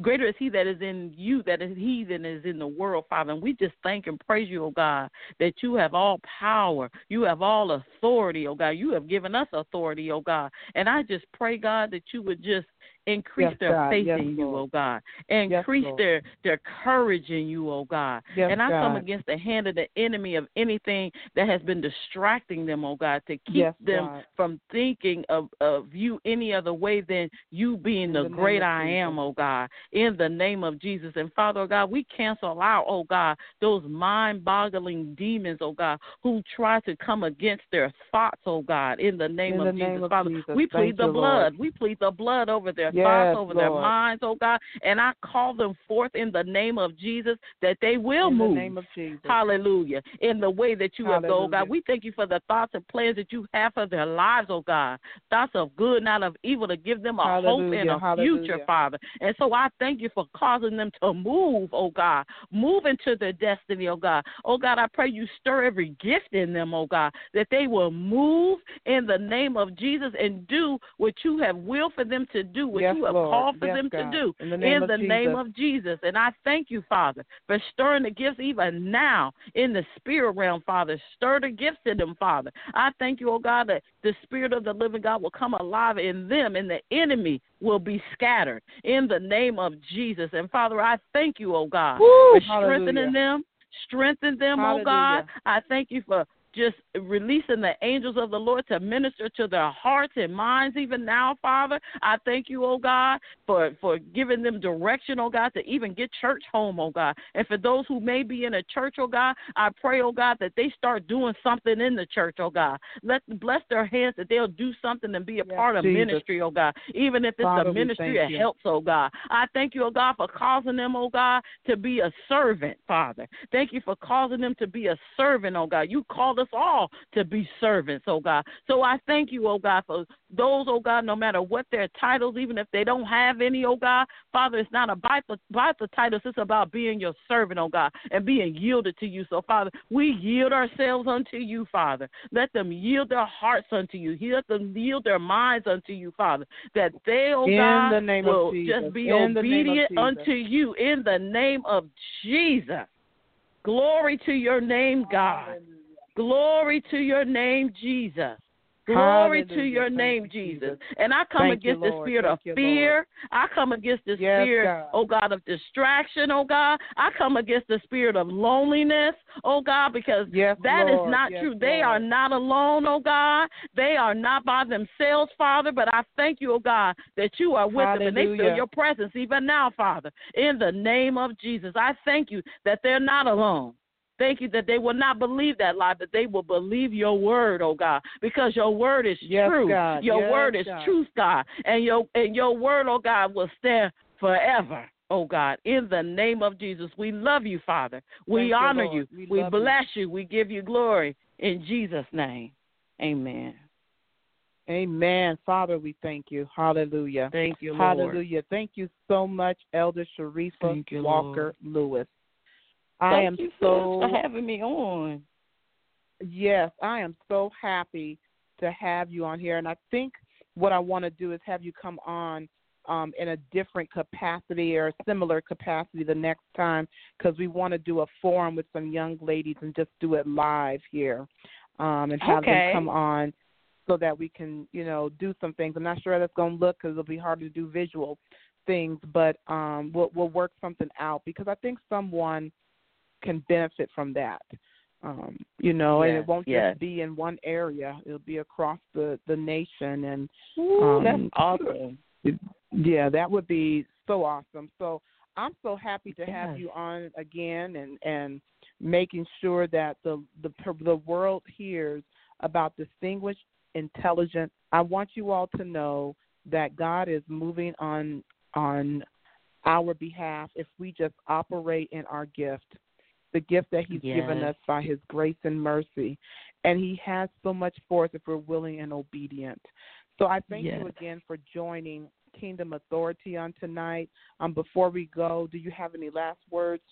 [0.00, 3.04] greater is he that is in you that is he that is in the world,
[3.08, 3.32] Father.
[3.32, 6.90] And we just thank and praise you, oh God, that you have all power.
[7.08, 8.70] You have all authority, oh God.
[8.70, 10.50] You have given us authority, oh God.
[10.74, 12.66] And I just pray, God, that you would just
[13.08, 13.90] increase Yes, their God.
[13.90, 14.60] faith Yes, in you, Lord.
[14.60, 15.02] oh God.
[15.28, 15.98] Increase Lord.
[15.98, 18.22] their their courage in you, oh God.
[18.36, 21.80] Yes, and I come against the hand of the enemy of anything that has been
[21.80, 24.24] distracting them, oh God, to keep Yes, them God.
[24.36, 28.84] from thinking of, of you any other way than you being the, the great I
[28.86, 29.20] am, Jesus.
[29.20, 31.12] oh God, in the name of Jesus.
[31.16, 35.98] And Father, oh God, we cancel out, oh God, those mind boggling demons, oh God,
[36.22, 39.72] who try to come against their thoughts, oh God, in the name In of the
[39.72, 39.86] Jesus.
[39.86, 40.44] name of Father, Jesus.
[40.54, 41.54] we plead Thank the blood.
[41.54, 41.58] Lord.
[41.58, 45.12] We plead the blood over their Yes, thoughts, over their minds, oh God, and I
[45.22, 48.54] call them forth in the name of Jesus that they will In move.
[48.54, 49.20] the name of Jesus.
[49.24, 50.02] Hallelujah.
[50.20, 51.68] In the way that you have oh God.
[51.68, 54.62] We thank you for the thoughts and plans that you have for their lives, oh
[54.62, 54.98] God.
[55.30, 58.38] Thoughts of good, not of evil, to give them a hope and a Hallelujah.
[58.42, 58.98] future, Father.
[59.20, 62.24] And so I thank you for causing them to move, oh God.
[62.50, 64.24] Move into their destiny, oh God.
[64.44, 67.90] Oh God, I pray you stir every gift in them, oh God, that they will
[67.90, 72.42] move in the name of Jesus and do what you have willed for them to
[72.42, 73.30] do, what Yes, you have Lord.
[73.30, 74.10] called for Yes, them God.
[74.12, 75.38] to do In the name in of the name Jesus.
[75.38, 75.98] of Jesus.
[76.02, 80.62] And I thank you, Father, for stirring the gifts even now in the spirit realm,
[80.66, 81.00] Father.
[81.16, 82.50] Stir the gifts in them, Father.
[82.74, 85.98] I thank you, oh God, that the spirit of the living God will come alive
[85.98, 90.30] in them and the enemy will be scattered in the name of Jesus.
[90.32, 93.44] And Father, I thank you, oh God, Woo, for strengthening them.
[93.86, 95.24] Strengthen them, oh God.
[95.44, 96.24] I thank you for
[96.58, 101.04] just releasing the angels of the Lord to minister to their hearts and minds even
[101.04, 101.80] now, Father.
[102.02, 106.10] I thank you, oh God, for, for giving them direction, oh God, to even get
[106.20, 107.16] church home, oh God.
[107.34, 110.36] And for those who may be in a church, oh God, I pray, oh God,
[110.40, 112.78] that they start doing something in the church, oh God.
[113.02, 115.98] Let bless their hands that they'll do something and be a Yes, part of Jesus.
[115.98, 116.74] ministry, oh God.
[116.94, 119.10] Even if it's Father, a ministry of helps, oh God.
[119.30, 123.28] I thank you, oh God, for causing them, oh God, to be a servant, Father.
[123.52, 125.86] Thank you for causing them to be a servant, oh God.
[125.88, 128.44] You called us all to be servants, oh God.
[128.66, 132.36] So I thank you, oh God, for those, oh God, no matter what their titles,
[132.38, 134.06] even if they don't have any, oh God.
[134.32, 137.92] Father, it's not about the, about the titles, it's about being your servant, oh God,
[138.10, 139.24] and being yielded to you.
[139.30, 142.08] So, Father, we yield ourselves unto you, Father.
[142.32, 144.16] Let them yield their hearts unto you.
[144.34, 148.26] Let them yield their minds unto you, Father, that they, oh In God, the name
[148.26, 148.82] of will Jesus.
[148.82, 151.88] just be In the name of obedient unto you in the name of
[152.22, 152.86] Jesus.
[153.64, 155.56] Glory to your name, God.
[156.18, 158.36] Glory to your name, Jesus.
[158.88, 160.78] Glory to your Thank name, you, Jesus.
[160.96, 162.08] And I come Thank you, against the Lord.
[162.08, 163.06] spirit of you, fear.
[163.30, 164.88] I come against the Yes, spirit, God.
[164.94, 166.80] oh God, of distraction, oh God.
[166.96, 169.14] I come against the spirit of loneliness,
[169.44, 171.10] oh God, because Yes, that is Lord.
[171.10, 171.54] not Yes, true.
[171.56, 173.48] They are not alone, oh God.
[173.76, 175.70] They are not by themselves, Father.
[175.70, 178.66] But I thank you, oh God, that you are with them and they feel your
[178.66, 180.10] presence even now, Father.
[180.34, 183.74] In the name of Jesus, I thank you that they're not alone.
[184.18, 187.62] Thank you that they will not believe that lie, but they will believe your word,
[187.62, 189.68] oh God, because your word is Yes, true.
[189.68, 190.04] God.
[190.04, 190.84] Your Yes, word is God.
[190.84, 194.88] truth, God, and your and your word, oh God, will stand forever.
[195.10, 198.02] Oh God, in the name of Jesus, we love you, Father.
[198.26, 198.96] We Thank honor Lord.
[198.96, 199.16] you.
[199.16, 199.60] We We, love you.
[199.60, 200.10] bless you.
[200.10, 202.52] We give you glory in Jesus' name.
[203.00, 203.54] Amen.
[204.68, 205.38] Amen.
[205.46, 206.46] Father, we thank you.
[206.54, 207.30] Hallelujah.
[207.32, 207.98] Thank you, Lord.
[207.98, 208.42] Hallelujah.
[208.50, 212.06] Thank you so much, Elder Sharifa you, Walker Louis.
[213.00, 215.22] I Thank am you so for having me on.
[216.20, 218.18] yes, I am so happy
[218.60, 220.12] to have you on here, and I think
[220.54, 222.48] what I want to do is have you come on
[222.88, 227.72] um, in a different capacity or a similar capacity the next time because we want
[227.72, 231.26] to do a forum with some young ladies and just do it live here
[231.78, 232.50] um, and have Okay.
[232.50, 233.32] them come on
[233.86, 235.74] so that we can, you know, do some things.
[235.76, 238.18] I'm not sure how that's going to look because it'll be hard to do visual
[238.66, 242.50] things, but um, we'll we'll work something out because I think someone
[243.22, 244.42] can benefit from that.
[245.02, 246.72] Um, you know, and it won't yes.
[246.72, 250.04] just be in one area; it'll be across the the nation.
[250.04, 251.98] And Ooh, Um, that's awesome.
[252.72, 254.70] yeah, that would be so awesome.
[254.78, 255.00] So
[255.36, 258.40] I'm so happy to have you on again and and
[258.80, 262.02] making sure that the the the world hears
[262.40, 263.44] about distinguished,
[263.74, 264.50] intelligent.
[264.72, 266.16] I want you all to know
[266.50, 269.04] that God is moving on on
[269.64, 272.74] our behalf if we just operate in our gift,
[273.32, 274.16] the gift that He's yes.
[274.16, 276.18] given us by His grace and mercy.
[276.64, 279.60] And He has so much for us if we're willing and obedient.
[280.18, 280.80] So I thank yes.
[280.80, 282.08] you again for joining
[282.38, 284.08] Kingdom Authority on tonight.
[284.40, 286.82] Um, before we go, do you have any last words?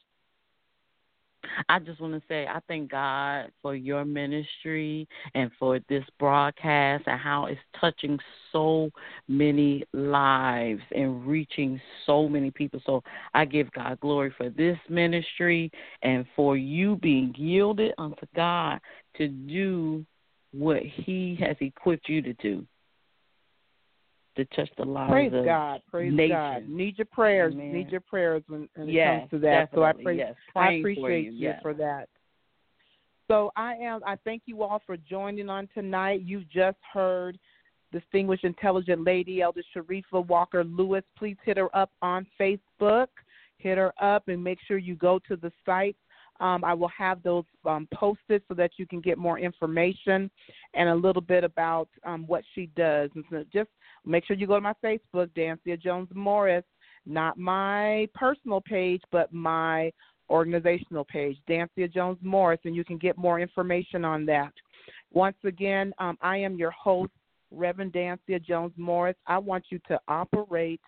[1.69, 7.05] I just want to say I thank God for your ministry and for this broadcast
[7.07, 8.19] and how it's touching
[8.53, 8.91] so
[9.29, 12.81] many lives and reaching so many people.
[12.87, 13.03] So
[13.35, 15.71] I give God glory for this ministry
[16.03, 18.81] and for you being yielded unto God
[19.17, 20.05] to do
[20.53, 22.67] what He has equipped you to do
[24.37, 26.33] to touch the lives praise of God, praise nations.
[26.33, 26.69] God.
[26.69, 27.55] Need your prayers.
[27.55, 27.73] Amen.
[27.73, 29.71] Need your prayers when, when yes, it comes to that.
[29.75, 30.35] So I pray, yes.
[30.55, 31.59] I appreciate for you, you yes.
[31.63, 32.09] for that.
[33.29, 34.01] So I am.
[34.07, 36.23] I thank you all for joining on tonight.
[36.25, 37.39] You just heard
[37.93, 41.03] distinguished, intelligent lady, Elder Sharifa Walker Louis.
[41.17, 43.09] Please hit her up on Facebook.
[43.59, 45.97] Hit her up and make sure you go to the site.
[46.41, 50.31] Um, I will have those um, posted so that you can get more information
[50.75, 53.11] and a little bit about um, what she does.
[53.15, 53.71] And so just
[54.05, 56.65] make sure you go to my Facebook, Dansiea Jones Morris,
[57.07, 59.93] not my personal page, but my
[60.29, 64.53] organizational page, Dansiea Jones Morris, and you can get more information on that.
[65.13, 67.13] Once again, um, I am your host,
[67.51, 69.17] Reverend Dansiea Jones Morris.
[69.27, 70.81] I want you to operate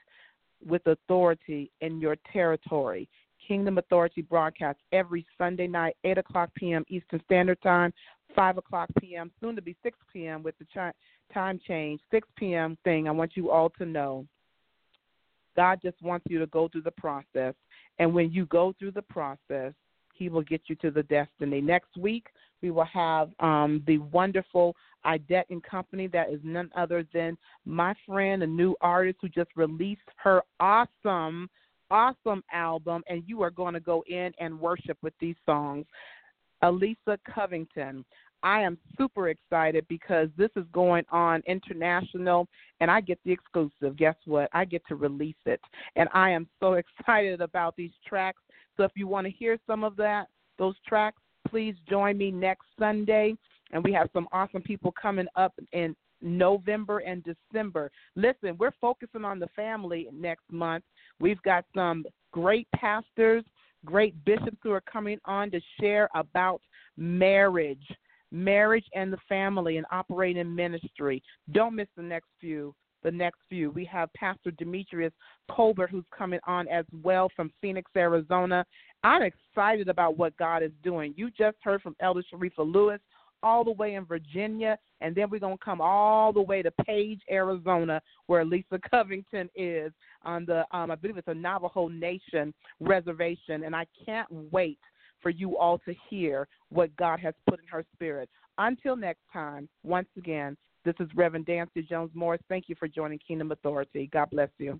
[0.67, 3.09] with authority in your territory.
[3.49, 6.85] Kingdom Authority broadcast every Sunday night, 8 o'clock p.m.
[6.89, 7.95] Eastern Standard Time,
[8.37, 10.43] 5 o'clock p.m., soon to be 6 p.m.
[10.43, 10.93] with the
[11.33, 12.77] time change, 6 p.m.
[12.85, 13.09] thing.
[13.09, 14.27] I want you all to know
[15.57, 17.55] God just wants you to go through the process.
[17.99, 19.73] And when you go through the process,
[20.15, 21.61] He will get you to the destiny.
[21.61, 22.27] Next week,
[22.63, 26.07] we will have um, the wonderful Idette and Company.
[26.07, 31.49] That is none other than my friend, a new artist who just released her awesome,
[31.91, 33.03] awesome album.
[33.09, 35.87] And you are going to go in and worship with these songs.
[36.63, 38.05] Elisa Covington.
[38.43, 42.47] I am super excited because this is going on international
[42.81, 43.97] and I get the exclusive.
[43.97, 44.49] Guess what?
[44.53, 45.61] I get to release it.
[45.97, 48.41] And I am so excited about these tracks.
[48.77, 50.29] So if you want to hear some of that,
[50.59, 53.35] those tracks, please join me next Sunday.
[53.73, 57.91] And we have some awesome people coming up in November and December.
[58.17, 60.85] Listen, we're focusing on the family next month.
[61.21, 63.45] We've got some great pastors,
[63.85, 66.61] great bishops who are coming on to share about
[66.97, 67.87] marriage
[68.31, 71.23] marriage and the family and operating ministry.
[71.53, 72.75] Don't miss the next few.
[73.05, 73.71] The next few.
[73.71, 75.13] We have Pastor Demetrius
[75.51, 78.65] Colbert who's coming on as well from Phoenix, Arizona.
[79.05, 81.15] I'm excited about what God is doing.
[81.17, 82.99] You just heard from Elder Sharifa Louis
[83.43, 86.71] all the way in Virginia, and then we're going to come all the way to
[86.85, 92.53] Page, Arizona, where Lisa Covington is on the, um, I believe it's a Navajo Nation
[92.81, 94.79] reservation, and I can't wait
[95.23, 98.29] for you all to hear what God has put in her spirit.
[98.59, 102.41] Until next time, once again, this is Reverend Dansiea Jones Morris.
[102.49, 104.09] Thank you for joining Kingdom Authority.
[104.13, 104.77] God bless you.